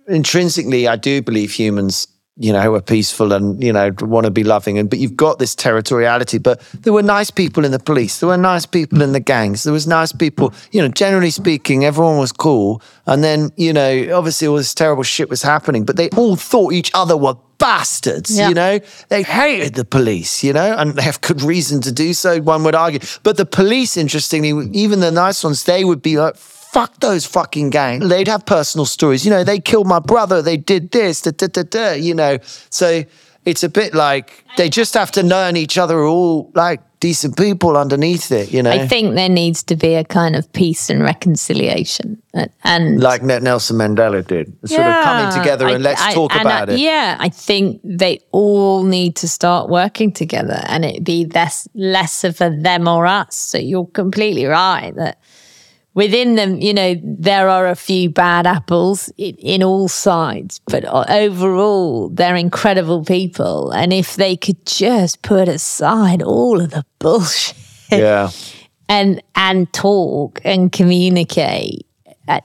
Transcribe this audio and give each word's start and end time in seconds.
intrinsically, 0.09 0.88
I 0.88 0.97
do 0.97 1.23
believe 1.23 1.53
humans 1.53 2.09
you 2.41 2.53
know, 2.53 2.75
are 2.75 2.81
peaceful 2.81 3.33
and, 3.33 3.62
you 3.62 3.73
know, 3.73 3.91
want 4.00 4.25
to 4.25 4.31
be 4.31 4.45
loving. 4.45 4.79
And 4.79 4.88
but 4.88 5.00
you've 5.00 5.17
got 5.17 5.41
this 5.41 5.57
territoriality. 5.57 6.41
But 6.41 6.61
there 6.83 6.93
were 6.93 7.03
nice 7.03 7.33
people 7.33 7.65
in 7.65 7.73
the 7.73 7.81
police. 7.81 8.21
There 8.21 8.29
were 8.29 8.37
nice 8.37 8.65
people 8.65 9.03
in 9.03 9.11
the 9.11 9.21
gangs. 9.21 9.65
There 9.65 9.73
was 9.73 9.88
nice 9.88 10.12
people, 10.12 10.55
you 10.71 10.81
know, 10.81 10.87
generally 10.87 11.31
speaking, 11.31 11.85
everyone 11.85 12.19
was 12.19 12.31
cool. 12.31 12.81
And 13.07 13.25
then, 13.25 13.50
you 13.57 13.73
know, 13.73 14.17
obviously 14.17 14.47
all 14.47 14.57
this 14.57 14.73
terrible 14.73 15.03
shit 15.03 15.29
was 15.29 15.43
happening, 15.43 15.85
but 15.85 15.97
they 15.97 16.11
all 16.11 16.37
thought 16.37 16.73
each 16.73 16.93
other 16.95 17.17
were 17.17 17.35
bastards, 17.59 18.38
yeah. 18.38 18.49
you 18.49 18.55
know? 18.55 18.79
They 19.09 19.25
hated 19.25 19.75
the 19.75 19.85
police, 19.85 20.45
you 20.45 20.53
know, 20.53 20.77
and 20.79 20.95
they 20.95 21.03
have 21.03 21.21
good 21.21 21.43
reason 21.43 21.81
to 21.81 21.93
do 21.93 22.15
so, 22.15 22.41
one 22.41 22.62
would 22.62 22.77
argue. 22.77 23.00
But 23.25 23.37
the 23.37 23.47
police, 23.47 23.97
interestingly, 23.97 24.71
even 24.79 25.00
the 25.00 25.11
nice 25.11 25.43
ones, 25.43 25.65
they 25.65 25.85
would 25.85 26.03
be 26.03 26.21
like, 26.21 26.37
fuck 26.78 27.00
those 27.00 27.26
fucking 27.26 27.70
gangs. 27.70 28.08
They'd 28.08 28.28
have 28.28 28.47
personal 28.47 28.87
stories. 28.87 29.25
You 29.25 29.32
know, 29.32 29.42
they 29.42 29.58
killed 29.58 29.88
my 29.88 29.99
brother, 29.99 30.42
they 30.42 30.56
did 30.56 30.92
this, 30.92 31.23
da, 31.23 31.32
da, 31.32 31.49
da, 31.49 31.62
da, 31.64 31.92
you 31.94 32.14
know. 32.14 32.38
So 32.70 33.02
it's 33.44 33.64
a 33.64 33.68
bit 33.68 33.94
like 33.94 34.44
they 34.56 34.68
just 34.68 34.94
have 34.94 35.11
to 35.12 35.23
learn 35.23 35.56
each 35.56 35.76
other 35.76 35.99
are 35.99 36.06
all 36.06 36.52
like 36.54 36.80
decent 37.00 37.37
people 37.37 37.76
underneath 37.76 38.30
it, 38.30 38.52
you 38.52 38.62
know. 38.62 38.70
I 38.70 38.87
think 38.87 39.16
there 39.16 39.28
needs 39.28 39.64
to 39.64 39.75
be 39.75 39.94
a 39.94 40.04
kind 40.04 40.37
of 40.37 40.52
peace 40.52 40.88
and 40.88 41.02
reconciliation, 41.02 42.23
and 42.62 43.00
like 43.00 43.25
Nelson 43.25 43.76
Mandela 43.76 44.25
did, 44.25 44.47
sort 44.68 44.80
yeah, 44.80 44.99
of 44.99 45.04
coming 45.04 45.42
together 45.42 45.66
and 45.66 45.76
I, 45.87 45.90
let's 45.90 46.02
I, 46.02 46.14
talk 46.14 46.32
and 46.32 46.42
about 46.42 46.70
I, 46.70 46.75
it. 46.75 46.78
Yeah, 46.78 47.16
I 47.18 47.28
think 47.28 47.80
they 47.82 48.20
all 48.30 48.85
need 48.85 49.16
to 49.16 49.28
start 49.28 49.68
working 49.68 50.12
together, 50.12 50.62
and 50.68 50.85
it 50.85 51.02
be 51.02 51.26
less 51.26 51.66
less 51.75 52.23
of 52.23 52.40
a 52.40 52.50
them 52.50 52.87
or 52.87 53.04
us. 53.04 53.35
So 53.35 53.58
you're 53.58 53.87
completely 53.87 54.44
right 54.47 54.94
that 54.94 55.18
within 55.99 56.37
them, 56.37 56.61
you 56.61 56.73
know, 56.73 56.95
there 57.02 57.49
are 57.49 57.67
a 57.67 57.75
few 57.75 58.09
bad 58.09 58.47
apples 58.47 59.11
in, 59.17 59.35
in, 59.35 59.64
all 59.64 59.88
sides, 59.88 60.61
but 60.69 60.85
overall, 60.85 62.09
they're 62.11 62.37
incredible 62.37 63.05
people. 63.05 63.73
And 63.73 63.93
if 63.93 64.14
they 64.14 64.37
could 64.37 64.64
just 64.64 65.23
put 65.23 65.49
aside 65.49 66.23
all 66.23 66.61
of 66.61 66.71
the 66.71 66.85
bullshit, 67.00 67.57
yeah, 67.90 68.31
and 68.88 69.21
and 69.35 69.73
talk 69.73 70.40
and 70.45 70.71
communicate. 70.71 71.85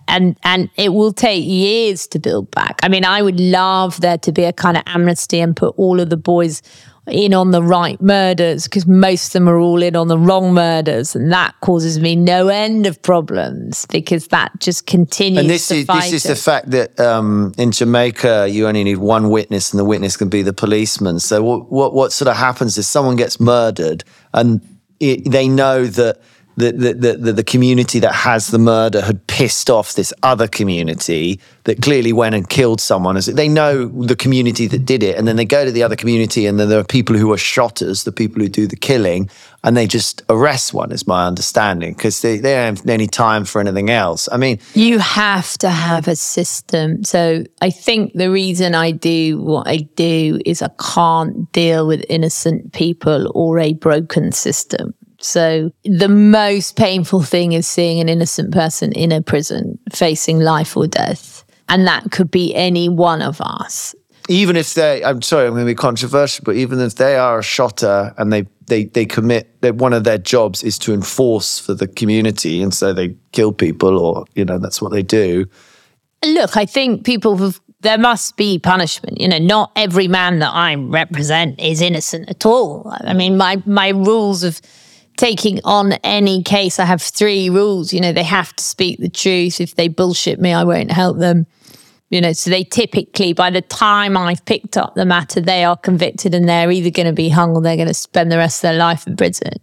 And 0.07 0.36
and 0.43 0.69
it 0.75 0.93
will 0.93 1.13
take 1.13 1.45
years 1.45 2.07
to 2.07 2.19
build 2.19 2.50
back. 2.50 2.79
I 2.81 2.88
mean, 2.88 3.05
I 3.05 3.22
would 3.22 3.39
love 3.39 4.01
there 4.01 4.17
to 4.17 4.31
be 4.31 4.45
a 4.45 4.53
kind 4.53 4.77
of 4.77 4.83
amnesty 4.88 5.41
and 5.41 5.55
put 5.55 5.75
all 5.77 6.00
of 6.00 6.10
the 6.10 6.17
boys 6.17 6.63
in 7.07 7.33
on 7.33 7.51
the 7.51 7.62
right 7.62 8.01
murders 8.01 8.63
because 8.63 8.88
most 8.88 9.27
of 9.27 9.33
them 9.33 9.50
are 9.50 9.57
all 9.57 9.83
in 9.83 9.95
on 9.95 10.07
the 10.07 10.17
wrong 10.17 10.53
murders, 10.53 11.15
and 11.15 11.31
that 11.31 11.53
causes 11.62 12.00
me 12.00 12.15
no 12.15 12.48
end 12.48 12.86
of 12.86 13.01
problems 13.01 13.86
because 13.88 14.27
that 14.27 14.51
just 14.60 14.86
continues. 14.86 15.39
And 15.39 15.50
this 15.50 15.69
is 15.69 15.86
this 15.86 16.13
is 16.13 16.24
the 16.24 16.36
fact 16.36 16.72
that 16.72 16.98
um, 17.00 17.53
in 17.57 17.72
Jamaica 17.72 18.48
you 18.50 18.67
only 18.67 18.83
need 18.83 18.98
one 18.98 19.29
witness, 19.29 19.72
and 19.72 19.79
the 19.79 19.86
witness 19.86 20.15
can 20.15 20.29
be 20.29 20.41
the 20.41 20.53
policeman. 20.53 21.19
So 21.19 21.43
what 21.43 21.72
what, 21.72 21.93
what 21.93 22.13
sort 22.13 22.29
of 22.29 22.38
happens 22.38 22.77
is 22.77 22.88
someone 22.88 23.17
gets 23.17 23.39
murdered, 23.39 24.03
and 24.33 24.61
it, 25.00 25.29
they 25.29 25.50
know 25.50 25.85
that 25.85 26.22
the, 26.55 26.72
the, 26.72 27.18
the, 27.18 27.33
the, 27.33 27.44
community 27.44 28.00
that 28.00 28.13
has 28.13 28.48
the 28.48 28.59
murder 28.59 29.01
had 29.01 29.25
pissed 29.27 29.70
off 29.70 29.94
this 29.94 30.13
other 30.24 30.48
community 30.48 31.39
that 31.63 31.81
clearly 31.81 32.13
went 32.13 32.35
and 32.35 32.50
killed 32.50 32.79
someone. 32.79 33.18
As 33.18 33.25
they 33.25 33.48
know 33.48 33.87
the 33.87 34.16
community 34.16 34.68
that 34.68 34.85
did 34.85 35.01
it, 35.01 35.18
and 35.18 35.27
then 35.27 35.35
they 35.35 35.46
go 35.46 35.66
to 35.66 35.72
the 35.72 35.83
other 35.83 35.96
community, 35.96 36.46
and 36.46 36.59
then 36.59 36.70
there 36.70 36.79
are 36.79 36.83
people 36.83 37.18
who 37.18 37.31
are 37.31 37.37
shotters, 37.37 38.03
the 38.03 38.11
people 38.11 38.42
who 38.42 38.50
do 38.50 38.68
the 38.68 38.75
killing, 38.75 39.29
and 39.63 39.75
they 39.75 39.87
just 39.87 40.22
arrest 40.29 40.74
one, 40.74 40.92
is 40.92 41.07
my 41.07 41.25
understanding, 41.25 41.94
because 41.94 42.22
they, 42.22 42.37
they 42.37 42.53
don't 42.53 42.77
have 42.77 42.87
any 42.87 43.07
time 43.07 43.46
for 43.46 43.59
anything 43.59 43.89
else. 43.89 44.29
I 44.31 44.37
mean, 44.37 44.59
you 44.74 45.00
have 45.00 45.57
to 45.59 45.70
have 45.70 46.07
a 46.07 46.16
system. 46.16 47.03
So 47.03 47.46
I 47.61 47.70
think 47.70 48.13
the 48.13 48.29
reason 48.29 48.75
I 48.75 48.92
do 48.92 49.42
what 49.42 49.68
I 49.68 49.77
do 49.96 50.39
is 50.46 50.61
I 50.61 50.70
can't 50.94 51.51
deal 51.51 51.87
with 51.87 52.05
innocent 52.09 52.74
people 52.74 53.31
or 53.33 53.59
a 53.59 53.74
broken 53.74 54.31
system. 54.31 54.94
So 55.24 55.72
the 55.86 56.09
most 56.09 56.75
painful 56.75 57.24
thing 57.24 57.53
is 57.53 57.68
seeing 57.68 58.00
an 58.00 58.09
innocent 58.09 58.51
person 58.51 58.92
in 58.92 59.12
a 59.12 59.22
prison 59.22 59.79
facing 59.92 60.40
life 60.40 60.75
or 60.75 60.88
death. 60.88 61.46
And 61.70 61.88
that 61.88 62.12
could 62.12 62.29
be 62.29 62.53
any 62.53 62.90
one 62.90 63.22
of 63.22 63.40
us. 63.40 63.96
Even 64.27 64.55
if 64.55 64.74
they, 64.74 65.03
I'm 65.03 65.22
sorry, 65.22 65.48
I'm 65.48 65.53
going 65.53 65.66
to 65.66 65.72
be 65.72 65.75
controversial, 65.75 66.44
but 66.46 66.55
even 66.55 66.79
if 66.79 66.96
they 66.96 67.16
are 67.16 67.40
a 67.40 67.44
shotter 67.44 68.14
and 68.18 68.31
they, 68.31 68.48
they, 68.68 68.86
they 68.86 69.05
commit, 69.05 69.62
that 69.62 69.75
one 69.75 69.94
of 69.94 70.03
their 70.03 70.18
jobs 70.18 70.64
is 70.64 70.77
to 70.79 70.94
enforce 70.94 71.59
for 71.59 71.74
the 71.74 71.88
community. 71.88 72.62
And 72.62 72.74
so 72.74 72.94
they 72.94 73.16
kill 73.31 73.53
people 73.53 73.98
or, 73.98 74.25
you 74.36 74.46
know, 74.46 74.59
that's 74.59 74.81
what 74.81 74.92
they 74.92 75.03
do. 75.03 75.46
Look, 76.25 76.55
I 76.55 76.66
think 76.66 77.05
people 77.05 77.38
have 77.38 77.59
there 77.83 77.98
must 77.98 78.38
be 78.38 78.57
punishment. 78.57 79.20
You 79.20 79.27
know, 79.27 79.40
not 79.40 79.72
every 79.75 80.07
man 80.07 80.40
that 80.40 80.51
I 80.51 80.75
represent 80.75 81.59
is 81.59 81.81
innocent 81.81 82.29
at 82.29 82.46
all. 82.46 82.92
I 83.01 83.14
mean, 83.14 83.36
my 83.38 83.62
my 83.66 83.90
rules 83.90 84.44
of 84.44 84.62
taking 85.17 85.59
on 85.63 85.93
any 86.03 86.43
case, 86.43 86.79
I 86.79 86.85
have 86.85 87.01
three 87.01 87.49
rules. 87.49 87.93
You 87.93 88.01
know, 88.01 88.13
they 88.13 88.23
have 88.23 88.55
to 88.55 88.63
speak 88.63 88.99
the 88.99 89.09
truth. 89.09 89.61
If 89.61 89.75
they 89.75 89.87
bullshit 89.87 90.39
me, 90.39 90.53
I 90.53 90.63
won't 90.63 90.91
help 90.91 91.17
them. 91.17 91.47
You 92.09 92.21
know, 92.21 92.33
so 92.33 92.51
they 92.51 92.63
typically, 92.63 93.33
by 93.33 93.49
the 93.49 93.61
time 93.61 94.15
I've 94.15 94.45
picked 94.45 94.77
up 94.77 94.93
the 94.93 95.05
matter, 95.05 95.41
they 95.41 95.63
are 95.63 95.75
convicted 95.75 96.35
and 96.35 96.47
they're 96.47 96.69
either 96.69 96.91
going 96.91 97.07
to 97.07 97.13
be 97.13 97.29
hung 97.29 97.55
or 97.55 97.61
they're 97.61 97.75
going 97.75 97.87
to 97.87 97.93
spend 97.93 98.31
the 98.31 98.37
rest 98.37 98.59
of 98.59 98.69
their 98.69 98.77
life 98.77 99.07
in 99.07 99.17
prison. 99.17 99.53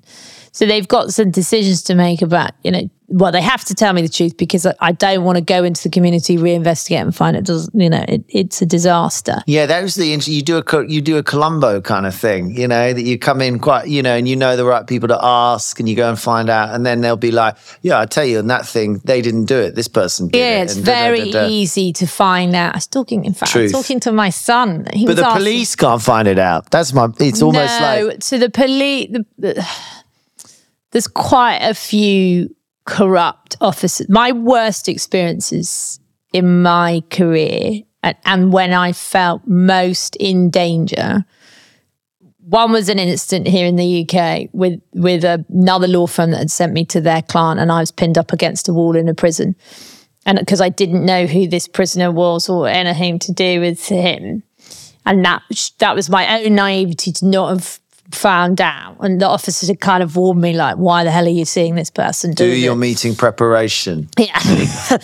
So 0.53 0.67
they've 0.67 0.89
got 0.89 1.11
some 1.11 1.31
decisions 1.31 1.83
to 1.85 1.95
make 1.95 2.23
about, 2.23 2.53
you 2.65 2.71
know, 2.71 2.91
well, 3.11 3.33
they 3.33 3.43
have 3.43 3.65
to 3.65 3.75
tell 3.75 3.93
me 3.93 4.03
the 4.03 4.09
truth 4.09 4.37
because 4.37 4.67
I 4.81 4.93
don't 4.93 5.25
want 5.25 5.37
to 5.37 5.43
go 5.43 5.65
into 5.65 5.83
the 5.83 5.89
community, 5.89 6.37
reinvestigate, 6.37 7.01
and 7.01 7.15
find 7.15 7.37
it 7.37 7.45
doesn't. 7.45 7.75
You 7.75 7.91
know, 7.91 8.05
it, 8.07 8.25
it's 8.29 8.63
a 8.63 8.67
disaster. 8.67 9.43
Yeah, 9.47 9.67
that 9.67 9.83
was 9.83 9.97
the 9.97 10.07
you 10.07 10.43
do 10.43 10.59
a 10.59 10.87
you 10.87 11.01
do 11.01 11.19
a 11.19 11.23
Columbo 11.23 11.81
kind 11.81 12.07
of 12.07 12.15
thing. 12.15 12.57
You 12.57 12.69
know 12.69 12.93
that 12.93 13.03
you 13.03 13.19
come 13.19 13.41
in 13.41 13.59
quite, 13.59 13.89
you 13.89 14.01
know, 14.01 14.15
and 14.15 14.29
you 14.29 14.37
know 14.37 14.57
the 14.57 14.65
right 14.65 14.87
people 14.87 15.09
to 15.09 15.19
ask, 15.21 15.81
and 15.81 15.89
you 15.89 15.97
go 15.97 16.09
and 16.09 16.19
find 16.19 16.49
out, 16.49 16.73
and 16.73 16.87
then 16.87 17.01
they'll 17.01 17.17
be 17.17 17.33
like, 17.33 17.57
"Yeah, 17.83 17.99
I 17.99 18.07
tell 18.07 18.25
you, 18.25 18.39
on 18.39 18.47
that 18.47 18.65
thing, 18.65 19.01
they 19.05 19.21
didn't 19.21 19.47
do 19.47 19.59
it. 19.59 19.75
This 19.75 19.89
person 19.89 20.29
did 20.29 20.39
yeah, 20.39 20.61
it." 20.61 20.65
it's 20.65 20.77
very 20.77 21.33
da, 21.33 21.33
da, 21.33 21.47
da, 21.47 21.49
easy 21.49 21.93
to 21.95 22.07
find 22.07 22.55
out. 22.55 22.75
I 22.75 22.77
was 22.77 22.87
talking, 22.87 23.25
in 23.25 23.35
fact, 23.35 23.51
Truth. 23.51 23.73
talking 23.73 23.99
to 24.01 24.13
my 24.13 24.31
son. 24.31 24.87
He 24.93 25.05
but 25.05 25.17
the 25.17 25.27
asking, 25.27 25.39
police 25.39 25.75
can't 25.75 26.01
find 26.01 26.29
it 26.29 26.39
out. 26.39 26.71
That's 26.71 26.93
my. 26.93 27.09
It's 27.19 27.43
almost 27.43 27.81
no, 27.81 28.07
like 28.07 28.21
to 28.21 28.39
the 28.39 28.51
police. 28.51 29.09
The, 29.11 29.27
the, 29.37 29.69
there's 30.91 31.07
quite 31.07 31.59
a 31.59 31.75
few 31.75 32.55
corrupt 32.85 33.57
officers. 33.61 34.09
My 34.09 34.33
worst 34.33 34.89
experiences 34.89 36.01
in 36.33 36.63
my 36.63 37.03
career 37.11 37.83
and, 38.03 38.17
and 38.25 38.53
when 38.53 38.73
I 38.73 38.93
felt 38.93 39.47
most 39.47 40.17
in 40.17 40.51
danger. 40.51 41.25
One 42.39 42.73
was 42.73 42.89
an 42.89 42.99
incident 42.99 43.47
here 43.47 43.67
in 43.67 43.77
the 43.77 44.09
UK 44.09 44.49
with 44.53 44.81
with 44.95 45.25
another 45.25 45.87
law 45.87 46.07
firm 46.07 46.33
that 46.33 46.39
had 46.39 46.51
sent 46.51 46.73
me 46.73 46.85
to 46.87 47.01
their 47.01 47.23
client, 47.23 47.61
and 47.61 47.71
I 47.71 47.79
was 47.79 47.93
pinned 47.93 48.19
up 48.19 48.33
against 48.33 48.69
a 48.69 48.73
wall 48.73 48.97
in 48.97 49.09
a 49.09 49.15
prison, 49.15 49.55
and 50.27 50.39
because 50.39 50.61
I 50.61 50.69
didn't 50.69 51.05
know 51.05 51.27
who 51.27 51.47
this 51.47 51.69
prisoner 51.69 52.11
was 52.11 52.49
or 52.49 52.67
anything 52.67 53.21
to 53.21 53.33
do 53.33 53.61
with 53.61 53.87
him, 53.87 54.43
and 55.07 55.25
that 55.25 55.43
that 55.79 55.95
was 55.95 56.11
my 56.11 56.43
own 56.43 56.57
naivety 56.57 57.13
to 57.13 57.27
not 57.27 57.51
have 57.51 57.81
found 58.15 58.61
out, 58.61 58.97
and 59.01 59.21
the 59.21 59.29
officers 59.29 59.69
had 59.69 59.81
kind 59.81 60.03
of 60.03 60.17
warned 60.17 60.41
me, 60.41 60.53
like, 60.53 60.77
"Why 60.77 61.05
the 61.05 61.11
hell 61.11 61.27
are 61.27 61.31
you 61.31 61.45
seeing 61.45 61.75
this 61.75 61.91
person 61.91 62.33
do 62.33 62.47
your 62.47 62.75
it? 62.75 62.77
meeting 62.77 63.15
preparation?" 63.15 64.09
Yeah. 64.19 64.39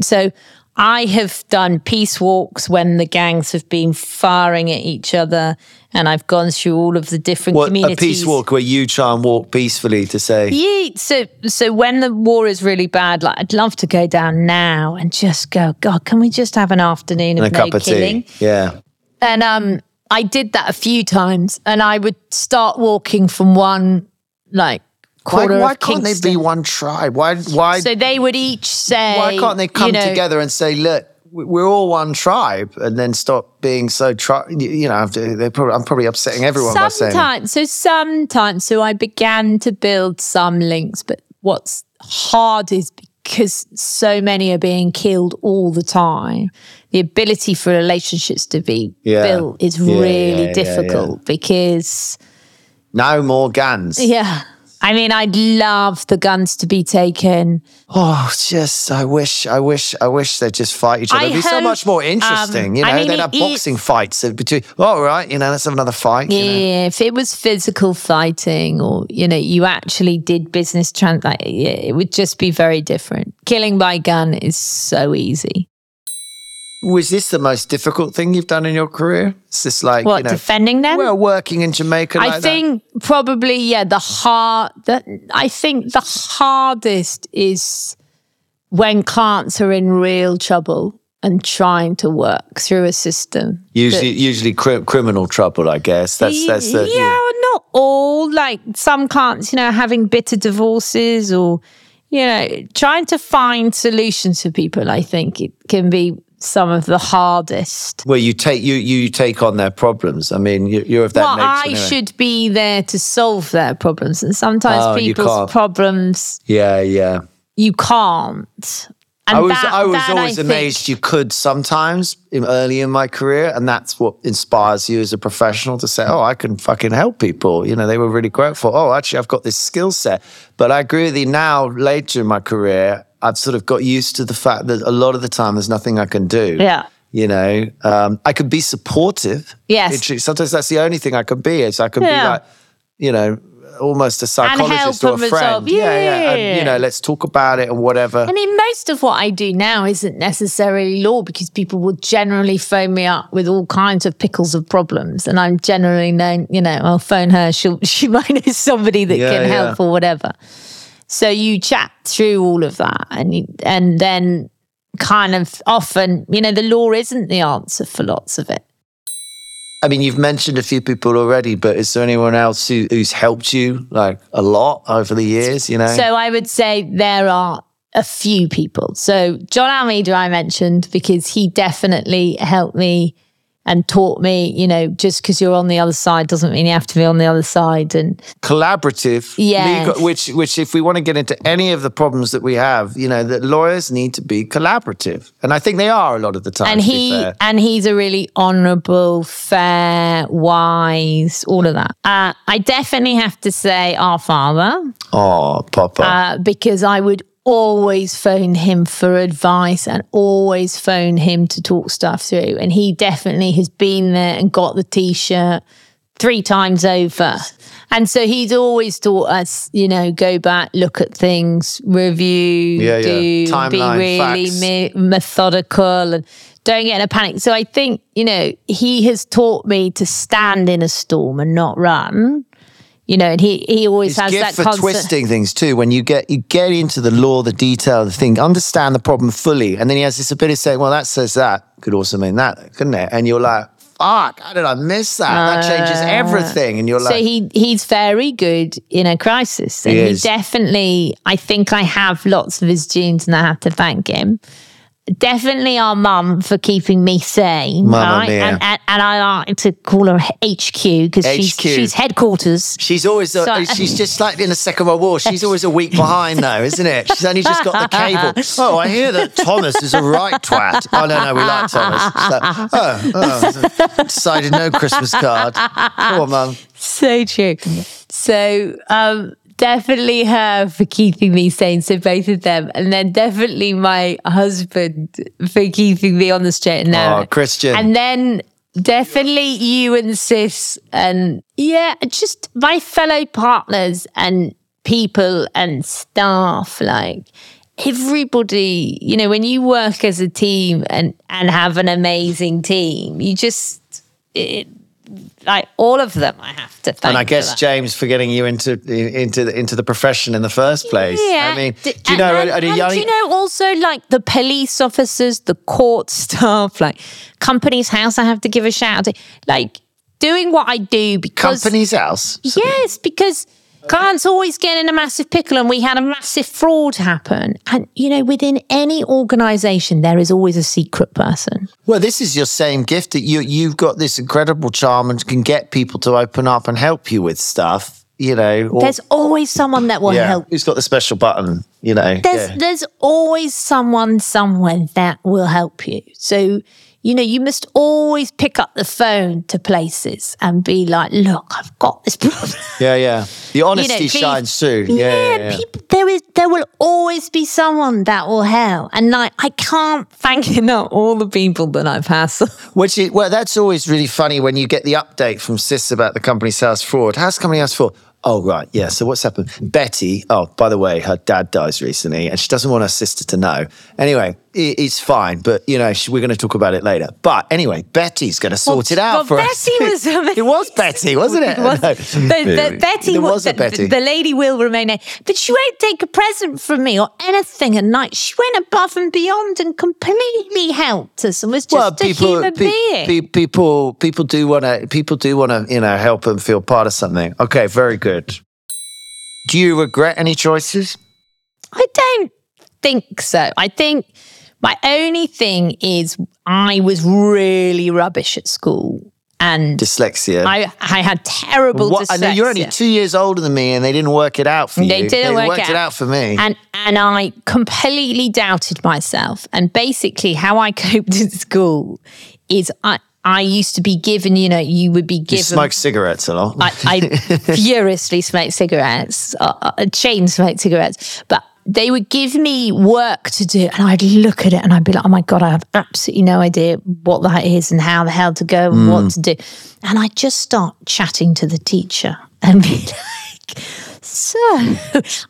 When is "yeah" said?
10.50-10.90, 18.46-18.80, 49.04-49.22, 49.78-50.00, 50.46-50.52, 54.04-54.42, 66.52-66.86, 83.56-83.84, 96.88-97.18, 116.46-116.80, 116.80-117.20, 136.58-136.86, 145.68-145.84, 145.84-146.30, 146.40-146.58, 159.18-159.32, 159.48-159.48, 189.36-189.84, 222.82-222.98, 222.98-223.02, 291.56-291.94, 311.22-311.50, 340.12-340.26, 342.50-342.56, 352.80-352.94, 352.94-353.26, 354.88-355.14, 355.14-355.36, 355.36-355.56, 368.72-368.88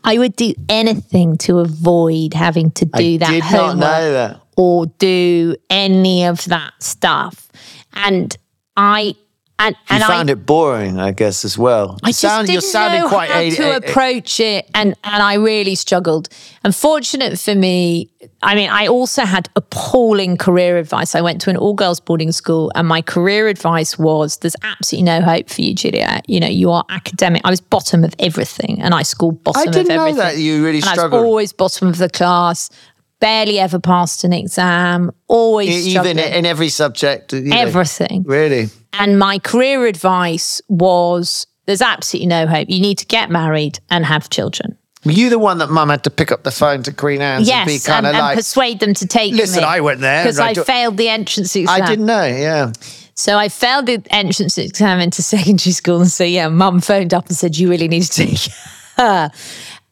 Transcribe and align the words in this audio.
I 0.05 0.17
would 0.17 0.37
do 0.37 0.55
anything 0.69 1.37
to 1.39 1.59
avoid 1.59 2.33
having 2.35 2.71
to 2.73 2.87
do 2.87 3.15
I 3.15 3.19
that 3.19 3.41
homework 3.43 3.77
know 3.79 4.13
that. 4.13 4.41
or 4.57 4.87
do 4.87 5.55
any 5.69 6.25
of 6.25 6.45
that 6.47 6.73
stuff. 6.83 7.49
And 7.93 8.35
I 8.77 9.17
and 9.67 9.77
You 9.91 10.07
found 10.07 10.29
I, 10.31 10.33
it 10.33 10.47
boring, 10.47 10.99
I 10.99 11.13
guess, 11.13 11.45
as 11.45 11.57
well. 11.59 11.99
I 12.03 12.09
just 12.09 12.21
Sound- 12.21 12.47
didn't 12.47 12.55
you're 12.55 12.61
sounding 12.63 13.01
know 13.03 13.09
quite 13.09 13.31
how 13.31 13.39
a- 13.41 13.51
to 13.51 13.73
a- 13.73 13.77
approach 13.79 14.41
it, 14.41 14.69
and 14.75 14.95
and 15.05 15.23
I 15.23 15.35
really 15.35 15.75
struggled. 15.75 16.29
Unfortunate 16.65 17.39
for 17.39 17.55
me, 17.55 18.11
I 18.43 18.55
mean, 18.55 18.69
I 18.71 18.87
also 18.87 19.25
had 19.25 19.49
appalling 19.57 20.37
career 20.37 20.77
advice. 20.79 21.15
I 21.15 21.21
went 21.23 21.41
to 21.43 21.51
an 21.51 21.57
all 21.57 21.75
girls 21.75 22.01
boarding 22.01 22.33
school, 22.33 22.71
and 22.75 22.87
my 22.87 23.01
career 23.03 23.49
advice 23.49 23.99
was: 23.99 24.37
"There's 24.39 24.57
absolutely 24.63 25.05
no 25.05 25.21
hope 25.23 25.49
for 25.49 25.63
you, 25.63 25.75
Juliet. 25.75 26.29
You 26.29 26.39
know, 26.41 26.47
you 26.49 26.71
are 26.71 26.85
academic. 26.91 27.43
I 27.45 27.51
was 27.51 27.61
bottom 27.61 28.05
of 28.05 28.15
everything, 28.19 28.81
and 28.83 28.95
I 28.95 29.03
scored 29.03 29.43
bottom 29.43 29.63
I 29.69 29.71
didn't 29.73 29.89
know 29.89 30.03
everything. 30.07 30.17
that 30.19 30.37
you 30.39 30.65
really 30.65 30.79
and 30.79 30.85
I 30.87 30.91
was 30.91 30.99
struggled. 30.99 31.25
always 31.25 31.53
bottom 31.53 31.89
of 31.89 31.99
the 31.99 32.09
class. 32.09 32.71
Barely 33.21 33.59
ever 33.59 33.79
passed 33.79 34.25
an 34.25 34.33
exam. 34.33 35.13
Always 35.29 35.87
Even 35.87 35.91
struggling. 35.91 36.19
in, 36.19 36.33
in 36.33 36.47
every 36.47 36.71
subject. 36.71 37.33
you 37.33 37.43
know. 37.43 37.57
everything. 37.59 38.23
Really? 38.25 38.69
And 38.95 39.19
my 39.19 39.39
career 39.39 39.87
advice 39.87 40.63
was 40.69 41.47
there's 41.67 41.83
absolutely 41.83 42.27
no 42.27 42.47
hope. 42.47 42.69
You 42.69 42.81
need 42.81 42.99
to 42.99 43.07
get 43.07 43.31
married 43.31 43.79
and 43.91 44.05
have 44.05 44.31
children. 44.31 44.77
Were 45.05 45.13
you 45.13 45.31
the 45.31 45.39
one 45.39 45.59
that 45.59 45.71
mum 45.71 45.89
had 45.89 46.05
to 46.05 46.11
pick 46.11 46.31
up 46.31 46.43
the 46.43 46.51
phone 46.51 46.83
to 46.83 46.93
Queen 46.93 47.23
Anne's 47.23 47.49
and 47.49 47.67
be 47.67 47.79
kind 47.79 48.07
of 48.07 48.13
and 48.13 48.19
like, 48.19 48.37
persuade 48.37 48.81
them 48.81 48.93
to 48.95 49.07
take 49.07 49.33
Listen, 49.33 49.63
me. 49.63 49.69
I 49.69 49.81
went 49.81 50.01
there, 50.01 50.25
because 50.25 50.39
I 50.39 50.51
I 50.51 50.55
failed 50.55 50.99
the 50.99 51.09
entrance 51.09 51.57
exam. 51.57 51.83
I 51.83 51.87
didn't 51.87 52.05
know, 52.05 52.25
yeah. 52.25 52.73
So 53.15 53.39
I 53.39 53.49
failed 53.49 53.87
the 53.87 54.03
entrance 54.11 54.59
exam 54.59 55.01
into 55.01 55.23
secondary 55.23 55.73
school, 55.73 56.01
and 56.01 56.11
so 56.11 56.25
yeah, 56.25 56.49
mum 56.49 56.81
phoned 56.81 57.15
up 57.15 57.29
and 57.29 57.37
said 57.37 57.57
you 57.57 57.71
really 57.71 57.89
need 57.89 58.03
to 58.03 58.27
take 58.27 58.53
her. 58.99 59.31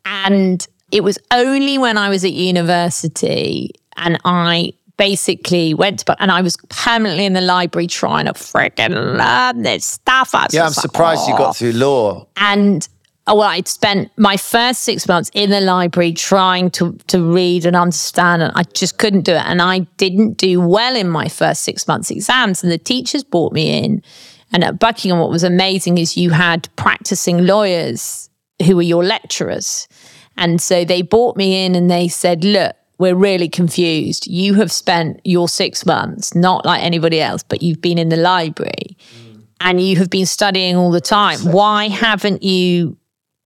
And 0.04 0.66
it 0.90 1.02
was 1.02 1.18
only 1.30 1.78
when 1.78 1.98
I 1.98 2.08
was 2.08 2.24
at 2.24 2.32
university 2.32 3.70
and 3.96 4.18
I 4.24 4.72
basically 4.96 5.74
went 5.74 6.00
to, 6.00 6.20
and 6.20 6.30
I 6.30 6.42
was 6.42 6.56
permanently 6.68 7.24
in 7.24 7.32
the 7.32 7.40
library 7.40 7.86
trying 7.86 8.26
to 8.26 8.32
freaking 8.32 9.16
learn 9.16 9.62
this 9.62 9.84
stuff. 9.84 10.30
Yeah, 10.50 10.62
I'm 10.62 10.66
like, 10.66 10.74
surprised 10.74 11.28
you 11.28 11.34
"Oh." 11.34 11.38
got 11.38 11.56
through 11.56 11.72
law. 11.72 12.26
and 12.36 12.86
oh, 13.26 13.36
well, 13.36 13.48
I'd 13.48 13.68
spent 13.68 14.10
my 14.16 14.36
first 14.36 14.80
six 14.82 15.06
months 15.06 15.30
in 15.34 15.50
the 15.50 15.60
library 15.60 16.12
trying 16.12 16.70
to 16.72 16.92
to 17.08 17.22
read 17.22 17.64
and 17.64 17.76
understand, 17.76 18.42
and 18.42 18.52
I 18.54 18.64
just 18.74 18.98
couldn't 18.98 19.22
do 19.22 19.32
it. 19.32 19.44
And 19.44 19.62
I 19.62 19.80
didn't 19.98 20.36
do 20.36 20.60
well 20.60 20.96
in 20.96 21.08
my 21.08 21.28
first 21.28 21.62
six 21.62 21.86
months 21.86 22.10
exams, 22.10 22.62
and 22.62 22.72
the 22.72 22.78
teachers 22.78 23.22
brought 23.24 23.52
me 23.52 23.78
in. 23.84 24.02
And 24.50 24.64
at 24.64 24.78
Buckingham, 24.78 25.18
what 25.20 25.28
was 25.30 25.44
amazing 25.44 25.98
is 25.98 26.16
you 26.16 26.30
had 26.30 26.68
practicing 26.76 27.44
lawyers 27.46 28.30
who 28.64 28.76
were 28.76 28.82
your 28.82 29.04
lecturers, 29.04 29.86
and 30.38 30.62
so 30.62 30.84
they 30.84 31.02
brought 31.02 31.36
me 31.36 31.64
in 31.64 31.74
and 31.74 31.90
they 31.90 32.08
said, 32.08 32.44
"Look." 32.44 32.74
We're 33.00 33.14
really 33.14 33.48
confused. 33.48 34.26
You 34.26 34.54
have 34.54 34.72
spent 34.72 35.20
your 35.22 35.48
six 35.48 35.86
months, 35.86 36.34
not 36.34 36.66
like 36.66 36.82
anybody 36.82 37.20
else, 37.20 37.44
but 37.44 37.62
you've 37.62 37.80
been 37.80 37.96
in 37.96 38.08
the 38.08 38.16
library 38.16 38.96
and 39.60 39.80
you 39.80 39.96
have 39.96 40.10
been 40.10 40.26
studying 40.26 40.76
all 40.76 40.90
the 40.90 41.00
time. 41.00 41.38
Why 41.52 41.88
haven't 41.88 42.42
you 42.42 42.96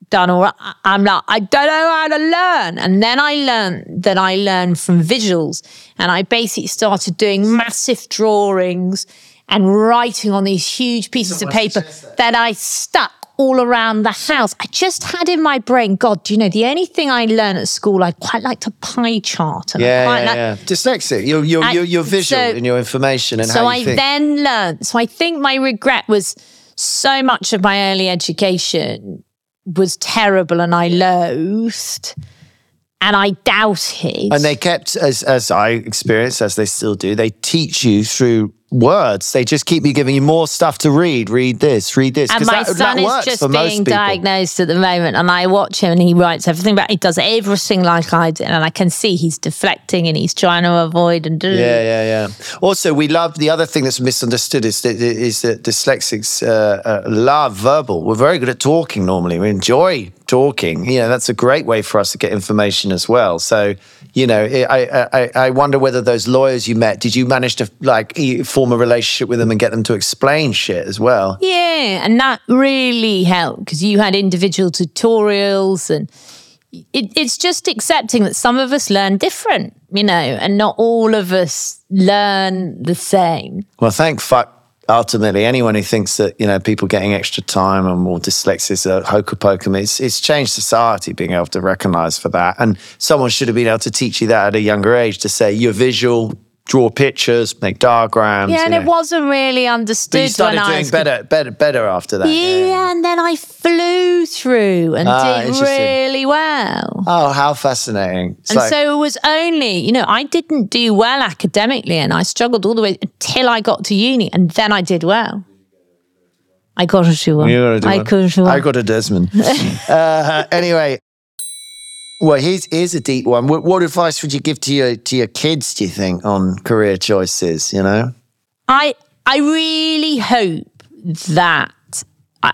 done 0.08 0.30
all 0.30 0.42
right? 0.42 0.54
I'm 0.84 1.04
like, 1.04 1.22
I 1.28 1.40
don't 1.40 1.66
know 1.66 1.90
how 1.90 2.08
to 2.08 2.16
learn. 2.16 2.78
And 2.78 3.02
then 3.02 3.18
I 3.18 3.34
learned 3.34 4.04
that 4.04 4.18
I 4.18 4.36
learned 4.36 4.78
from 4.78 5.02
visuals. 5.02 5.62
And 5.98 6.10
I 6.10 6.22
basically 6.22 6.68
started 6.68 7.16
doing 7.16 7.56
massive 7.56 8.08
drawings 8.08 9.06
and 9.48 9.74
writing 9.74 10.30
on 10.30 10.44
these 10.44 10.66
huge 10.66 11.10
pieces 11.10 11.42
of 11.42 11.50
paper 11.50 11.82
that 12.16 12.34
I 12.34 12.52
stuck 12.52 13.21
all 13.42 13.60
around 13.60 14.04
the 14.04 14.12
house. 14.12 14.54
I 14.60 14.66
just 14.70 15.02
had 15.04 15.28
in 15.28 15.42
my 15.42 15.58
brain, 15.58 15.96
God, 15.96 16.22
do 16.24 16.32
you 16.34 16.38
know, 16.38 16.48
the 16.48 16.64
only 16.66 16.86
thing 16.86 17.10
I 17.10 17.24
learned 17.24 17.58
at 17.58 17.68
school, 17.68 18.02
I 18.04 18.12
quite 18.12 18.42
liked 18.42 18.66
a 18.66 18.70
pie 18.70 19.18
chart. 19.18 19.74
And 19.74 19.82
I 19.82 19.86
Yeah, 19.86 20.04
quite 20.04 20.20
yeah, 20.20 20.26
like- 20.26 20.36
yeah. 20.36 20.56
Dyslexic. 20.66 21.26
You're, 21.26 21.44
you're, 21.44 21.64
I- 21.64 21.72
you're, 21.72 21.84
you're 21.84 22.02
visual 22.04 22.40
so- 22.42 22.56
in 22.56 22.64
your 22.64 22.78
information 22.78 23.40
and 23.40 23.48
so 23.48 23.60
how 23.60 23.66
I 23.66 23.82
think. 23.84 23.96
then 23.98 24.44
learned. 24.44 24.86
So 24.86 24.98
I 24.98 25.06
think 25.06 25.40
my 25.40 25.56
regret 25.56 26.04
was 26.08 26.36
so 26.76 27.22
much 27.22 27.52
of 27.52 27.62
my 27.62 27.92
early 27.92 28.08
education 28.08 29.24
was 29.66 29.96
terrible 29.96 30.60
and 30.60 30.74
I 30.74 30.88
loathed 30.88 32.14
and 33.00 33.16
I 33.16 33.30
doubted. 33.44 34.32
and 34.32 34.44
they 34.44 34.54
kept, 34.56 34.94
as, 34.96 35.22
as 35.24 35.50
I 35.50 35.70
experienced, 35.70 36.40
as 36.40 36.54
they 36.56 36.66
still 36.66 36.94
do, 36.94 37.14
they 37.16 37.30
teach 37.30 37.84
you 37.84 38.04
through 38.04 38.54
words. 38.72 39.32
They 39.32 39.44
just 39.44 39.66
keep 39.66 39.84
you 39.84 39.92
giving 39.92 40.14
you 40.14 40.22
more 40.22 40.48
stuff 40.48 40.78
to 40.78 40.90
read. 40.90 41.30
Read 41.30 41.60
this, 41.60 41.96
read 41.96 42.14
this. 42.14 42.30
and 42.30 42.44
my 42.46 42.62
that, 42.62 42.66
son 42.66 42.96
that 42.96 42.98
is 42.98 43.24
just 43.24 43.50
being 43.50 43.84
diagnosed 43.84 44.58
at 44.60 44.68
the 44.68 44.74
moment, 44.74 45.16
and 45.16 45.30
I 45.30 45.46
watch 45.46 45.80
him, 45.80 45.92
and 45.92 46.02
he 46.02 46.14
writes 46.14 46.48
everything, 46.48 46.74
but 46.74 46.90
he 46.90 46.96
does 46.96 47.18
everything 47.18 47.82
like 47.82 48.12
I 48.12 48.30
do, 48.30 48.44
and 48.44 48.64
I 48.64 48.70
can 48.70 48.90
see 48.90 49.16
he's 49.16 49.38
deflecting 49.38 50.08
and 50.08 50.16
he's 50.16 50.34
trying 50.34 50.62
to 50.64 50.72
avoid 50.72 51.26
and 51.26 51.38
do. 51.38 51.50
Yeah, 51.50 51.82
yeah, 51.82 52.04
yeah. 52.04 52.28
Also, 52.60 52.94
we 52.94 53.08
love 53.08 53.38
the 53.38 53.50
other 53.50 53.66
thing 53.66 53.84
that's 53.84 54.00
misunderstood 54.00 54.64
is 54.64 54.80
that, 54.82 54.96
is 54.96 55.42
that 55.42 55.62
dyslexics 55.62 56.46
uh, 56.46 56.82
uh, 56.82 57.02
love 57.06 57.54
verbal. 57.54 58.02
We're 58.02 58.14
very 58.14 58.38
good 58.38 58.48
at 58.48 58.58
talking 58.58 59.04
normally. 59.04 59.38
We 59.38 59.50
enjoy 59.50 60.12
talking. 60.26 60.86
You 60.86 61.00
know, 61.00 61.08
that's 61.08 61.28
a 61.28 61.34
great 61.34 61.66
way 61.66 61.82
for 61.82 61.98
us 61.98 62.12
to 62.12 62.18
get 62.18 62.32
information 62.32 62.90
as 62.90 63.08
well. 63.08 63.38
So, 63.38 63.74
you 64.14 64.26
know, 64.26 64.44
I, 64.44 65.08
I, 65.12 65.30
I 65.34 65.50
wonder 65.50 65.78
whether 65.78 66.02
those 66.02 66.28
lawyers 66.28 66.68
you 66.68 66.74
met, 66.74 67.00
did 67.00 67.16
you 67.16 67.26
manage 67.26 67.56
to 67.56 67.70
like 67.80 68.16
form 68.44 68.72
a 68.72 68.76
relationship 68.76 69.28
with 69.28 69.38
them 69.38 69.50
and 69.50 69.58
get 69.58 69.70
them 69.70 69.82
to 69.84 69.94
explain 69.94 70.52
shit 70.52 70.86
as 70.86 71.00
well? 71.00 71.38
Yeah, 71.40 72.04
and 72.04 72.20
that 72.20 72.40
really 72.48 73.24
helped 73.24 73.64
because 73.64 73.82
you 73.82 73.98
had 73.98 74.14
individual 74.14 74.70
tutorials 74.70 75.88
and 75.88 76.10
it, 76.72 77.12
it's 77.16 77.36
just 77.36 77.68
accepting 77.68 78.24
that 78.24 78.36
some 78.36 78.58
of 78.58 78.72
us 78.72 78.90
learn 78.90 79.18
different, 79.18 79.74
you 79.92 80.02
know, 80.02 80.12
and 80.12 80.56
not 80.56 80.74
all 80.78 81.14
of 81.14 81.32
us 81.32 81.80
learn 81.90 82.82
the 82.82 82.94
same. 82.94 83.62
Well, 83.80 83.90
thank 83.90 84.20
fuck. 84.20 84.61
Ultimately, 84.88 85.44
anyone 85.44 85.76
who 85.76 85.82
thinks 85.82 86.16
that 86.16 86.38
you 86.40 86.46
know 86.46 86.58
people 86.58 86.88
getting 86.88 87.14
extra 87.14 87.42
time 87.42 87.86
and 87.86 88.00
more 88.00 88.18
dyslexia 88.18 88.72
is 88.72 88.84
a 88.84 89.02
hocus 89.02 89.38
pocus, 89.38 89.74
it's, 89.74 90.00
it's 90.00 90.20
changed 90.20 90.52
society 90.52 91.12
being 91.12 91.32
able 91.32 91.46
to 91.46 91.60
recognise 91.60 92.18
for 92.18 92.28
that. 92.30 92.56
And 92.58 92.76
someone 92.98 93.30
should 93.30 93.48
have 93.48 93.54
been 93.54 93.68
able 93.68 93.78
to 93.78 93.90
teach 93.90 94.20
you 94.20 94.26
that 94.28 94.48
at 94.48 94.54
a 94.56 94.60
younger 94.60 94.94
age 94.94 95.18
to 95.18 95.28
say 95.28 95.52
you're 95.52 95.72
visual, 95.72 96.34
draw 96.64 96.88
pictures, 96.90 97.60
make 97.60 97.78
diagrams. 97.78 98.52
Yeah, 98.52 98.64
and 98.64 98.74
you 98.74 98.80
it 98.80 98.86
wasn't 98.86 99.26
really 99.26 99.66
understood. 99.66 100.18
But 100.18 100.22
you 100.22 100.28
started 100.28 100.64
doing 100.64 100.78
was 100.78 100.90
better, 100.90 101.24
better, 101.24 101.50
better 101.50 101.86
after 101.86 102.18
that. 102.18 102.28
Yeah, 102.28 102.90
and 102.92 103.04
then 103.04 103.18
I 103.18 103.36
flew 103.36 104.24
through 104.26 104.94
and 104.94 105.08
Ah, 105.08 105.42
did 105.42 105.54
really 105.60 106.24
well. 106.24 107.04
Oh, 107.06 107.32
how 107.32 107.54
fascinating! 107.54 108.36
It's 108.40 108.50
And 108.50 108.58
like- 108.58 108.70
so 108.70 108.94
it 108.94 108.98
was 108.98 109.18
only, 109.26 109.78
you 109.78 109.92
know, 109.92 110.04
I 110.06 110.22
didn't 110.24 110.66
do 110.70 110.94
well 110.94 111.20
academically 111.20 111.98
and 111.98 112.12
I 112.12 112.22
struggled 112.22 112.64
all 112.64 112.74
the 112.74 112.82
way 112.82 112.96
until 113.02 113.48
I 113.48 113.60
got 113.60 113.84
to 113.86 113.94
uni 113.94 114.32
and 114.32 114.50
then 114.52 114.72
I 114.72 114.82
did 114.82 115.02
well. 115.04 115.44
I 116.76 116.86
got 116.86 117.04
to 117.04 117.14
do 117.14 117.36
well. 117.36 117.48
You 117.50 117.60
gotta 117.60 117.80
do 117.80 117.88
I 117.88 117.96
one. 117.98 118.06
could 118.06 118.30
do. 118.30 118.46
I 118.46 118.60
got 118.60 118.76
a 118.76 118.82
Desmond. 118.82 119.30
uh, 119.88 120.44
anyway, 120.50 120.98
well, 122.22 122.40
here's 122.40 122.66
here's 122.66 122.94
a 122.94 123.00
deep 123.00 123.26
one. 123.26 123.48
What, 123.48 123.64
what 123.64 123.82
advice 123.82 124.22
would 124.22 124.32
you 124.32 124.38
give 124.40 124.60
to 124.60 124.72
your 124.72 124.94
to 124.96 125.16
your 125.16 125.26
kids? 125.26 125.74
Do 125.74 125.84
you 125.84 125.90
think 125.90 126.24
on 126.24 126.56
career 126.60 126.96
choices? 126.96 127.72
You 127.72 127.82
know, 127.82 128.14
I 128.68 128.94
I 129.26 129.38
really 129.38 130.18
hope 130.18 130.68
that 131.30 131.72
I, 132.44 132.52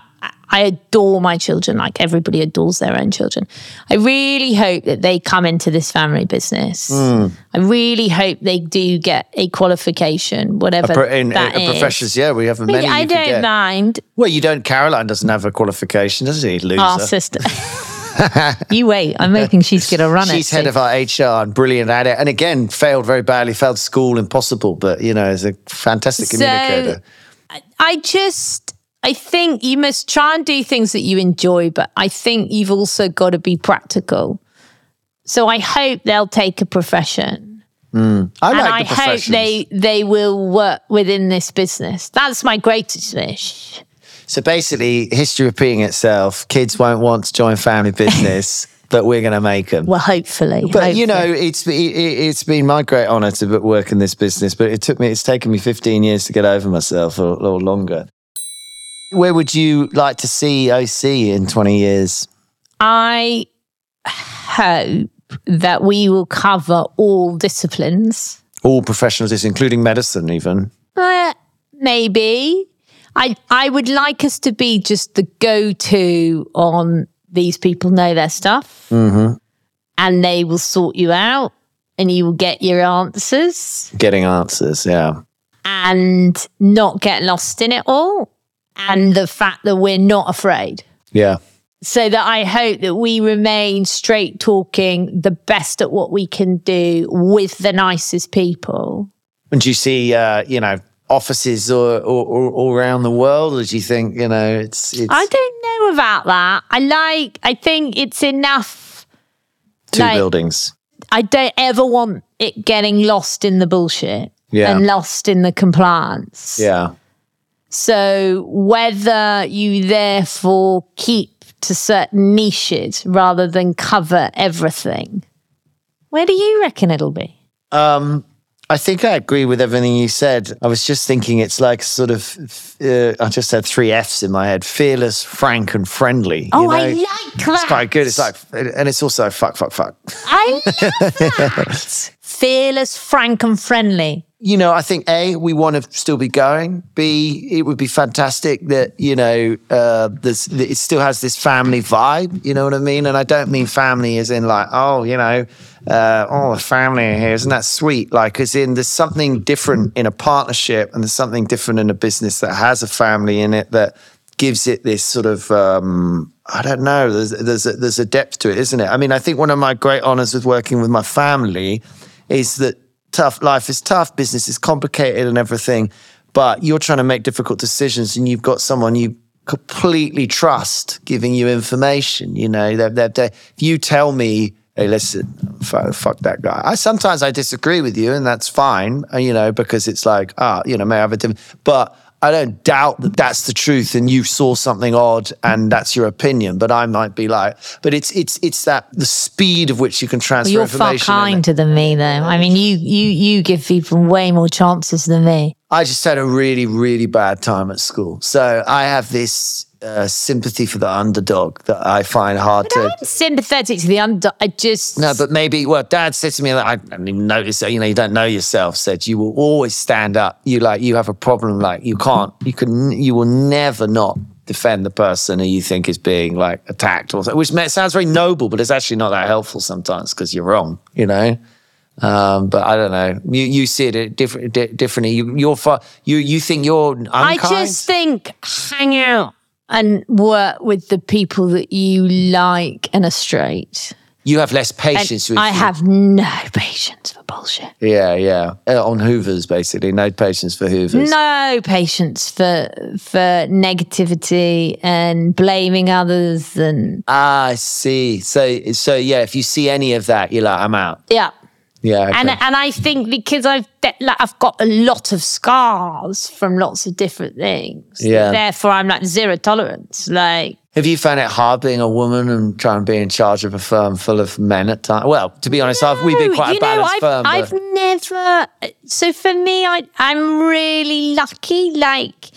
I- 0.51 0.59
adore 0.61 1.21
my 1.21 1.37
children 1.37 1.77
like 1.77 2.01
everybody 2.01 2.41
adores 2.41 2.79
their 2.79 2.99
own 2.99 3.11
children. 3.11 3.47
I 3.91 3.95
really 3.97 4.55
hope 4.55 4.85
that 4.85 5.03
they 5.03 5.19
come 5.19 5.45
into 5.45 5.69
this 5.69 5.91
family 5.91 6.25
business. 6.25 6.89
Hmm. 6.91 7.27
I 7.53 7.59
really 7.59 8.07
hope 8.09 8.39
they 8.41 8.59
do 8.59 8.97
get 8.97 9.27
a 9.33 9.49
qualification, 9.49 10.57
whatever 10.57 10.93
Pro- 10.95 11.07
in, 11.07 11.29
that 11.29 11.53
in 11.53 11.61
is. 11.61 11.69
professions. 11.69 12.17
Yeah, 12.17 12.31
we 12.31 12.47
have 12.47 12.59
I, 12.59 12.65
many. 12.65 12.87
I 12.87 13.05
don't 13.05 13.41
mind 13.43 13.99
Well, 14.15 14.29
you 14.29 14.41
don't. 14.41 14.63
Caroline 14.63 15.05
doesn't 15.05 15.29
have 15.29 15.45
a 15.45 15.51
qualification, 15.51 16.25
does 16.25 16.41
he? 16.41 16.57
Loser. 16.57 16.81
our 16.81 16.99
sister. 16.99 17.39
you 18.71 18.87
wait. 18.87 19.15
I'm 19.19 19.33
hoping 19.33 19.61
she's 19.61 19.89
going 19.89 19.99
to 19.99 20.09
run 20.09 20.29
it. 20.29 20.33
She's 20.33 20.49
head 20.49 20.67
of 20.67 20.77
our 20.77 20.91
HR 20.91 21.43
and 21.43 21.53
brilliant 21.53 21.89
at 21.89 22.07
it. 22.07 22.17
And 22.19 22.29
again, 22.29 22.67
failed 22.67 23.05
very 23.05 23.21
badly, 23.21 23.53
failed 23.53 23.79
school, 23.79 24.17
impossible, 24.17 24.75
but 24.75 25.01
you 25.01 25.13
know, 25.13 25.29
is 25.29 25.45
a 25.45 25.53
fantastic 25.67 26.29
communicator. 26.29 27.01
So-. 27.49 27.59
I 27.79 27.97
just, 27.97 28.75
I 29.03 29.13
think 29.13 29.63
you 29.63 29.77
must 29.77 30.09
try 30.09 30.35
and 30.35 30.45
do 30.45 30.63
things 30.63 30.91
that 30.91 31.01
you 31.01 31.17
enjoy, 31.17 31.69
but 31.69 31.91
I 31.95 32.07
think 32.07 32.51
you've 32.51 32.71
also 32.71 33.09
got 33.09 33.31
to 33.31 33.39
be 33.39 33.57
practical. 33.57 34.41
So 35.25 35.47
I 35.47 35.59
hope 35.59 36.03
they'll 36.03 36.27
take 36.27 36.61
a 36.61 36.65
profession. 36.65 37.63
Hmm. 37.91 38.25
I 38.41 38.51
and 38.51 38.59
like 38.59 38.71
I 38.71 38.83
the 38.83 38.95
hope 38.95 39.21
they 39.23 39.67
they 39.71 40.03
will 40.03 40.49
work 40.49 40.81
within 40.89 41.29
this 41.29 41.49
business. 41.49 42.09
That's 42.09 42.43
my 42.43 42.57
greatest 42.57 43.15
wish. 43.15 43.83
So 44.29 44.43
basically, 44.43 45.09
history 45.11 45.47
repeating 45.47 45.81
itself. 45.81 46.47
Kids 46.49 46.77
won't 46.77 46.99
want 46.99 47.25
to 47.25 47.33
join 47.33 47.55
family 47.55 47.89
business, 47.89 48.67
but 48.91 49.03
we're 49.03 49.21
going 49.21 49.33
to 49.33 49.41
make 49.41 49.71
them. 49.71 49.87
Well, 49.87 49.99
hopefully. 49.99 50.65
But 50.71 50.95
you 50.95 51.07
know, 51.07 51.17
it's 51.17 51.65
it, 51.65 51.73
it's 51.73 52.43
been 52.43 52.67
my 52.67 52.83
great 52.83 53.07
honour 53.07 53.31
to 53.31 53.57
work 53.57 53.91
in 53.91 53.97
this 53.97 54.13
business. 54.13 54.53
But 54.53 54.69
it 54.69 54.83
took 54.83 54.99
me, 54.99 55.07
it's 55.07 55.23
taken 55.23 55.51
me 55.51 55.57
15 55.57 56.03
years 56.03 56.25
to 56.25 56.33
get 56.33 56.45
over 56.45 56.69
myself, 56.69 57.17
or, 57.17 57.41
or 57.41 57.59
longer. 57.59 58.07
Where 59.13 59.33
would 59.33 59.55
you 59.55 59.87
like 59.93 60.17
to 60.17 60.27
see 60.27 60.71
OC 60.71 61.05
in 61.05 61.47
20 61.47 61.79
years? 61.79 62.27
I 62.79 63.47
hope 64.05 65.09
that 65.47 65.81
we 65.81 66.07
will 66.07 66.27
cover 66.27 66.83
all 66.97 67.35
disciplines. 67.35 68.43
All 68.61 68.83
professionals, 68.83 69.43
including 69.43 69.81
medicine, 69.81 70.29
even. 70.29 70.69
Uh, 70.95 71.33
maybe. 71.73 72.68
I 73.15 73.35
I 73.49 73.69
would 73.69 73.89
like 73.89 74.23
us 74.23 74.39
to 74.39 74.51
be 74.51 74.79
just 74.79 75.15
the 75.15 75.23
go-to 75.39 76.49
on 76.53 77.07
these 77.31 77.57
people 77.57 77.91
know 77.91 78.13
their 78.13 78.29
stuff, 78.29 78.91
and 78.91 80.23
they 80.23 80.43
will 80.43 80.57
sort 80.57 80.95
you 80.95 81.11
out, 81.11 81.51
and 81.97 82.11
you 82.11 82.25
will 82.25 82.33
get 82.33 82.61
your 82.61 82.81
answers, 82.81 83.91
Getting 83.97 84.23
answers, 84.23 84.85
yeah. 84.85 85.21
and 85.65 86.47
not 86.59 87.01
get 87.01 87.23
lost 87.23 87.61
in 87.61 87.71
it 87.71 87.83
all. 87.85 88.31
And 88.75 89.13
the 89.13 89.27
fact 89.27 89.65
that 89.65 89.75
we're 89.75 89.97
not 89.97 90.29
afraid. 90.29 90.83
Yeah. 91.11 91.37
So 91.83 92.07
that 92.09 92.25
I 92.25 92.45
hope 92.45 92.79
that 92.81 92.95
we 92.95 93.19
remain 93.19 93.83
straight 93.85 94.39
talking, 94.39 95.19
the 95.21 95.31
best 95.31 95.81
at 95.81 95.91
what 95.91 96.11
we 96.11 96.27
can 96.27 96.57
do 96.57 97.07
with 97.09 97.57
the 97.57 97.73
nicest 97.73 98.31
people. 98.31 99.09
And 99.51 99.59
do 99.59 99.69
you 99.69 99.73
see, 99.73 100.13
uh, 100.13 100.43
you 100.47 100.61
know, 100.61 100.77
offices 101.09 101.71
or, 101.71 101.99
all, 102.01 102.23
all- 102.25 102.53
all 102.53 102.73
around 102.73 103.03
the 103.03 103.11
world? 103.11 103.53
Or 103.53 103.63
do 103.63 103.75
you 103.75 103.81
think, 103.81 104.15
you 104.15 104.27
know, 104.27 104.59
it's, 104.59 104.93
it's 104.93 105.07
I 105.09 105.25
don't 105.25 105.63
know 105.63 105.93
about 105.93 106.25
that. 106.25 106.63
I 106.69 106.79
like, 106.79 107.39
I 107.43 107.53
think 107.55 107.97
it's 107.97 108.23
enough. 108.23 109.05
two 109.91 110.01
like- 110.01 110.15
buildings? 110.15 110.73
I 111.11 111.21
don't 111.23 111.53
ever 111.57 111.85
want 111.85 112.23
it 112.37 112.63
getting 112.65 113.03
lost 113.03 113.43
in 113.43 113.57
the 113.59 113.65
bullshit 113.67 114.31
Yeah. 114.51 114.71
and 114.75 114.85
lost 114.85 115.27
in 115.27 115.41
the 115.41 115.51
compliance. 115.51 116.59
Yeah. 116.61 116.91
So 117.69 118.45
whether 118.47 119.45
you 119.45 119.85
therefore 119.85 120.85
keep 120.95 121.45
to 121.61 121.73
certain 121.75 122.35
niches 122.35 123.05
rather 123.05 123.47
than 123.47 123.73
cover 123.73 124.29
everything, 124.33 125.23
where 126.09 126.25
do 126.25 126.33
you 126.33 126.61
reckon 126.61 126.91
it'll 126.91 127.11
be? 127.11 127.35
Um, 127.71 128.23
I 128.71 128.77
think 128.77 129.03
I 129.03 129.15
agree 129.15 129.45
with 129.45 129.61
everything 129.61 129.95
you 129.95 130.07
said. 130.07 130.55
I 130.61 130.67
was 130.67 130.85
just 130.85 131.07
thinking 131.07 131.39
it's 131.39 131.59
like 131.59 131.81
sort 131.81 132.11
of, 132.11 132.37
uh, 132.79 133.15
I 133.19 133.29
just 133.29 133.49
had 133.49 133.65
three 133.65 133.91
F's 133.91 134.21
in 134.21 134.29
my 134.29 134.45
head 134.45 134.63
fearless, 134.63 135.23
frank, 135.23 135.73
and 135.73 135.87
friendly. 135.87 136.43
you 136.43 136.49
Oh, 136.53 136.69
I 136.69 136.91
like 136.91 136.97
that. 136.97 137.33
It's 137.47 137.65
quite 137.65 137.89
good. 137.89 138.05
It's 138.05 138.19
like, 138.19 138.35
and 138.53 138.87
it's 138.87 139.01
also 139.01 139.31
fuck, 139.31 139.57
fuck, 139.57 139.71
fuck. 139.71 139.95
I 140.27 140.61
love 140.65 141.17
that. 141.17 142.15
Fearless, 142.21 142.95
frank, 142.95 143.41
and 143.43 143.59
friendly. 143.59 144.25
You 144.41 144.55
know, 144.55 144.71
I 144.71 144.81
think 144.81 145.09
A, 145.09 145.35
we 145.35 145.51
want 145.51 145.75
to 145.75 145.91
still 145.91 146.15
be 146.15 146.29
going. 146.29 146.81
B, 146.95 147.49
it 147.51 147.63
would 147.63 147.77
be 147.77 147.87
fantastic 147.87 148.65
that, 148.67 148.97
you 148.97 149.13
know, 149.13 149.57
uh, 149.69 150.07
this, 150.07 150.47
it 150.47 150.77
still 150.77 151.01
has 151.01 151.19
this 151.19 151.35
family 151.35 151.81
vibe. 151.81 152.45
You 152.45 152.53
know 152.53 152.63
what 152.63 152.73
I 152.73 152.77
mean? 152.77 153.05
And 153.05 153.17
I 153.17 153.23
don't 153.23 153.51
mean 153.51 153.65
family 153.65 154.17
as 154.17 154.31
in 154.31 154.47
like, 154.47 154.67
oh, 154.71 155.03
you 155.03 155.17
know, 155.17 155.45
uh, 155.87 156.25
oh, 156.29 156.55
the 156.55 156.61
family 156.61 157.03
here, 157.19 157.33
isn't 157.33 157.49
that 157.49 157.65
sweet? 157.65 158.13
Like, 158.13 158.39
as 158.39 158.55
in 158.55 158.75
there's 158.75 158.87
something 158.87 159.41
different 159.41 159.97
in 159.97 160.05
a 160.05 160.11
partnership 160.11 160.93
and 160.93 161.03
there's 161.03 161.11
something 161.11 161.43
different 161.43 161.81
in 161.81 161.89
a 161.89 161.93
business 161.93 162.39
that 162.39 162.53
has 162.53 162.81
a 162.81 162.87
family 162.87 163.41
in 163.41 163.53
it 163.53 163.71
that 163.71 163.97
gives 164.37 164.67
it 164.67 164.83
this 164.83 165.03
sort 165.03 165.25
of, 165.25 165.51
um, 165.51 166.31
I 166.45 166.61
don't 166.61 166.81
know, 166.81 167.11
there's, 167.11 167.31
there's, 167.31 167.65
a, 167.65 167.73
there's 167.73 167.99
a 167.99 168.05
depth 168.05 168.39
to 168.39 168.49
it, 168.49 168.57
isn't 168.57 168.79
it? 168.79 168.87
I 168.87 168.95
mean, 168.95 169.11
I 169.11 169.19
think 169.19 169.37
one 169.37 169.49
of 169.49 169.59
my 169.59 169.73
great 169.73 170.03
honors 170.03 170.33
with 170.33 170.45
working 170.45 170.79
with 170.79 170.89
my 170.89 171.03
family 171.03 171.83
is 172.29 172.55
that 172.55 172.77
tough 173.11 173.41
life 173.41 173.69
is 173.69 173.81
tough 173.81 174.15
business 174.15 174.47
is 174.47 174.57
complicated 174.57 175.27
and 175.27 175.37
everything 175.37 175.91
but 176.33 176.63
you're 176.63 176.79
trying 176.79 176.97
to 176.99 177.03
make 177.03 177.23
difficult 177.23 177.59
decisions 177.59 178.15
and 178.17 178.27
you've 178.29 178.41
got 178.41 178.61
someone 178.61 178.95
you 178.95 179.15
completely 179.45 180.27
trust 180.27 181.03
giving 181.05 181.33
you 181.33 181.47
information 181.47 182.35
you 182.35 182.47
know 182.47 182.75
they're, 182.75 182.89
they're, 182.89 183.09
they're- 183.09 183.31
if 183.55 183.61
you 183.61 183.77
tell 183.79 184.11
me 184.11 184.53
hey 184.75 184.87
listen 184.87 185.25
fuck, 185.61 185.93
fuck 185.93 186.19
that 186.19 186.41
guy 186.41 186.61
i 186.63 186.75
sometimes 186.75 187.23
i 187.23 187.31
disagree 187.31 187.81
with 187.81 187.97
you 187.97 188.13
and 188.13 188.25
that's 188.25 188.47
fine 188.47 189.03
uh, 189.13 189.17
you 189.17 189.33
know 189.33 189.51
because 189.51 189.87
it's 189.87 190.05
like 190.05 190.33
ah 190.37 190.61
you 190.65 190.77
know 190.77 190.85
may 190.85 190.97
I 190.97 190.99
have 190.99 191.13
a 191.13 191.17
different 191.17 191.39
but 191.63 191.95
I 192.21 192.31
don't 192.31 192.61
doubt 192.63 192.99
that 193.01 193.15
that's 193.15 193.47
the 193.47 193.53
truth, 193.53 193.95
and 193.95 194.09
you 194.09 194.23
saw 194.23 194.55
something 194.55 194.93
odd, 194.93 195.31
and 195.43 195.71
that's 195.71 195.95
your 195.95 196.05
opinion. 196.05 196.57
But 196.57 196.71
I 196.71 196.85
might 196.85 197.15
be 197.15 197.27
like, 197.27 197.57
but 197.81 197.93
it's 197.93 198.11
it's 198.11 198.37
it's 198.41 198.65
that 198.65 198.87
the 198.91 199.05
speed 199.05 199.69
of 199.69 199.79
which 199.79 200.01
you 200.01 200.07
can 200.07 200.19
transfer 200.19 200.51
You're 200.51 200.67
far 200.67 200.95
kinder 200.97 201.53
than 201.53 201.73
me, 201.73 201.95
though. 201.95 202.03
I 202.03 202.37
mean, 202.37 202.55
you 202.55 202.77
you 202.77 203.09
you 203.09 203.41
give 203.41 203.65
people 203.65 204.03
way 204.03 204.31
more 204.31 204.49
chances 204.49 205.05
than 205.05 205.23
me. 205.23 205.55
I 205.71 205.83
just 205.83 206.03
had 206.03 206.17
a 206.17 206.25
really, 206.25 206.65
really 206.65 207.05
bad 207.05 207.41
time 207.41 207.69
at 207.71 207.79
school. 207.79 208.19
So 208.21 208.63
I 208.65 208.83
have 208.83 209.11
this 209.11 209.65
uh, 209.81 210.07
sympathy 210.07 210.65
for 210.65 210.77
the 210.77 210.89
underdog 210.89 211.59
that 211.63 211.85
I 211.85 212.03
find 212.03 212.37
hard 212.37 212.69
to. 212.71 212.79
I'm 212.79 213.05
sympathetic 213.05 213.79
to 213.79 213.87
the 213.87 213.99
under. 213.99 214.31
I 214.39 214.47
just 214.47 214.99
No, 214.99 215.13
but 215.17 215.31
maybe, 215.31 215.65
well, 215.65 215.83
dad 215.83 216.15
said 216.15 216.33
to 216.33 216.43
me 216.43 216.51
that 216.51 216.65
I 216.65 216.75
didn't 216.75 217.07
even 217.07 217.27
notice 217.27 217.61
you 217.61 217.79
know, 217.79 217.85
you 217.85 217.93
don't 217.93 218.13
know 218.13 218.25
yourself, 218.25 218.75
said 218.75 219.07
you 219.07 219.17
will 219.17 219.33
always 219.35 219.75
stand 219.75 220.17
up. 220.17 220.41
You 220.43 220.59
like, 220.59 220.81
you 220.81 220.95
have 220.95 221.09
a 221.09 221.13
problem, 221.13 221.59
like, 221.59 221.83
you 221.83 221.95
can't, 221.95 222.33
you 222.43 222.53
can, 222.53 222.91
you 222.91 223.15
will 223.15 223.25
never 223.25 223.87
not 223.87 224.17
defend 224.45 224.85
the 224.85 224.89
person 224.89 225.39
who 225.39 225.45
you 225.45 225.61
think 225.61 225.87
is 225.87 225.97
being 225.97 226.35
like 226.35 226.67
attacked 226.69 227.13
or 227.13 227.23
something, 227.23 227.37
which 227.37 227.51
sounds 227.69 227.93
very 227.93 228.05
noble, 228.05 228.49
but 228.49 228.59
it's 228.59 228.71
actually 228.71 228.97
not 228.97 229.11
that 229.11 229.27
helpful 229.27 229.61
sometimes 229.61 230.13
because 230.13 230.33
you're 230.33 230.43
wrong, 230.43 230.79
you 230.93 231.05
know. 231.05 231.37
Um, 232.01 232.47
but 232.47 232.65
I 232.65 232.77
don't 232.77 232.91
know. 232.91 233.19
You 233.29 233.43
you 233.43 233.67
see 233.67 233.87
it 233.87 234.15
different 234.15 234.53
di- 234.53 234.67
differently. 234.67 235.11
You 235.11 235.35
you're 235.35 235.57
far, 235.57 235.81
you 236.05 236.15
you 236.15 236.39
think 236.39 236.63
you're 236.65 236.93
unkind. 236.93 237.39
I 237.41 237.49
just 237.49 237.85
think 237.85 238.33
hang 238.41 238.95
out 238.95 239.33
and 239.69 240.03
work 240.07 240.59
with 240.61 240.89
the 240.89 240.99
people 240.99 241.47
that 241.49 241.71
you 241.71 242.07
like 242.07 242.89
and 242.93 243.05
are 243.05 243.11
straight. 243.11 243.93
you 244.25 244.39
have 244.39 244.51
less 244.51 244.71
patience 244.71 245.29
with. 245.29 245.39
I 245.39 245.49
have 245.49 245.81
no 245.83 246.29
patience 246.53 247.13
for 247.13 247.23
bullshit. 247.23 247.71
Yeah, 247.79 248.13
yeah. 248.15 248.55
Uh, 248.67 248.85
on 248.87 248.99
Hoovers, 248.99 249.45
basically, 249.47 249.91
no 249.91 250.11
patience 250.11 250.55
for 250.55 250.67
Hoovers. 250.69 251.09
No 251.09 251.59
patience 251.63 252.29
for 252.29 252.69
for 252.99 253.47
negativity 253.49 254.77
and 254.83 255.35
blaming 255.35 255.89
others 255.89 256.57
and 256.57 257.03
Ah, 257.07 257.45
I 257.47 257.55
see. 257.55 258.19
So 258.19 258.71
so 258.73 258.95
yeah, 258.95 259.21
if 259.21 259.35
you 259.35 259.43
see 259.43 259.69
any 259.69 259.93
of 259.93 260.05
that, 260.07 260.31
you're 260.31 260.43
like, 260.43 260.59
I'm 260.59 260.75
out. 260.75 261.01
yeah. 261.09 261.31
Yeah. 261.81 262.11
And 262.13 262.29
okay. 262.29 262.37
and 262.41 262.55
I 262.55 262.71
think 262.71 263.09
because 263.09 263.45
I've 263.45 263.67
de- 263.81 263.95
like 264.01 264.17
I've 264.19 264.37
got 264.39 264.59
a 264.59 264.65
lot 264.65 265.11
of 265.11 265.23
scars 265.23 266.29
from 266.29 266.57
lots 266.57 266.85
of 266.85 266.95
different 266.95 267.35
things. 267.35 267.99
Yeah. 268.01 268.31
Therefore, 268.31 268.71
I'm 268.71 268.87
like 268.87 269.05
zero 269.05 269.37
tolerance. 269.37 270.09
Like 270.09 270.57
Have 270.73 270.85
you 270.85 270.97
found 270.97 271.19
it 271.19 271.27
hard 271.27 271.61
being 271.61 271.79
a 271.79 271.87
woman 271.87 272.29
and 272.29 272.59
trying 272.59 272.85
to 272.85 272.91
be 272.91 272.97
in 272.97 273.09
charge 273.09 273.45
of 273.45 273.53
a 273.53 273.59
firm 273.59 273.95
full 273.95 274.19
of 274.19 274.37
men 274.39 274.69
at 274.69 274.83
times? 274.83 275.05
Well, 275.05 275.29
to 275.29 275.49
be 275.49 275.61
honest, 275.61 275.83
I've, 275.83 276.03
we've 276.03 276.17
been 276.17 276.35
quite 276.35 276.57
a 276.57 276.59
balanced 276.59 276.93
know, 276.95 276.99
firm. 276.99 277.25
I've 277.25 277.53
never. 277.53 278.47
So 278.85 279.13
for 279.13 279.33
me, 279.33 279.65
I 279.65 279.83
I'm 279.97 280.41
really 280.41 281.15
lucky. 281.15 281.71
Like 281.71 282.31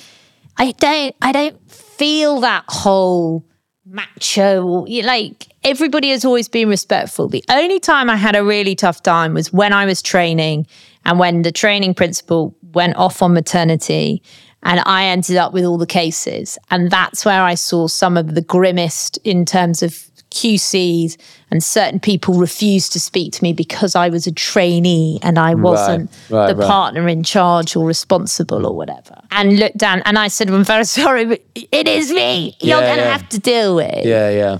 I 0.57 0.73
don't 0.73 1.17
I 1.21 1.33
don't 1.33 1.71
feel 1.71 2.41
that 2.41 2.65
whole 2.69 3.45
macho. 3.85 4.87
Like 4.87 5.52
everybody 5.65 6.11
has 6.11 6.25
always 6.25 6.49
been 6.49 6.69
respectful. 6.69 7.29
The 7.29 7.45
only 7.49 7.81
time 7.81 8.11
I 8.11 8.17
had 8.17 8.37
a 8.37 8.45
really 8.45 8.75
tough 8.75 9.03
time 9.03 9.35
was 9.35 9.53
when 9.53 9.73
I 9.73 9.85
was 9.87 10.03
training 10.03 10.67
and 11.05 11.19
when 11.19 11.43
the 11.43 11.53
training 11.53 11.95
principal 11.95 12.55
went 12.73 12.97
off 12.97 13.23
on 13.23 13.35
maternity. 13.35 14.23
And 14.65 14.81
I 14.87 15.07
ended 15.07 15.37
up 15.37 15.53
with 15.53 15.65
all 15.65 15.77
the 15.79 15.87
cases. 15.87 16.57
And 16.71 16.91
that's 16.91 17.25
where 17.25 17.43
I 17.43 17.55
saw 17.55 17.89
some 17.89 18.17
of 18.17 18.35
the 18.37 18.43
grimmest 18.43 19.19
in 19.25 19.45
terms 19.45 19.83
of 19.83 19.93
QCs 20.31 21.17
and 21.51 21.63
certain 21.63 22.01
people 22.01 22.35
refused 22.35 22.93
to 22.95 23.01
speak 23.01 23.33
to 23.35 23.43
me 23.43 23.53
because 23.53 23.95
I 23.95 24.09
was 24.09 24.27
a 24.27 24.33
trainee 24.33 25.19
and 25.23 25.39
I 25.39 25.55
wasn't 25.55 26.11
right, 26.31 26.47
the 26.49 26.57
right. 26.57 26.67
partner 26.67 27.07
in 27.09 27.23
charge 27.23 27.77
or 27.77 27.87
responsible 27.87 28.67
or 28.67 28.75
whatever. 28.75 29.21
And 29.33 29.59
looked 29.59 29.77
down 29.77 30.01
and 30.07 30.19
I 30.19 30.29
said, 30.29 30.49
I'm 30.49 30.65
very 30.65 30.85
sorry, 31.01 31.25
but 31.27 31.43
it 31.55 31.87
is 31.89 32.11
me. 32.13 32.57
You're 32.61 32.81
Yeah, 32.81 32.87
going 32.87 32.99
to 32.99 33.05
yeah. 33.05 33.13
have 33.13 33.29
to 33.31 33.39
deal 33.41 33.75
with. 33.77 34.07
yeah, 34.07 34.31
yeah. 34.31 34.59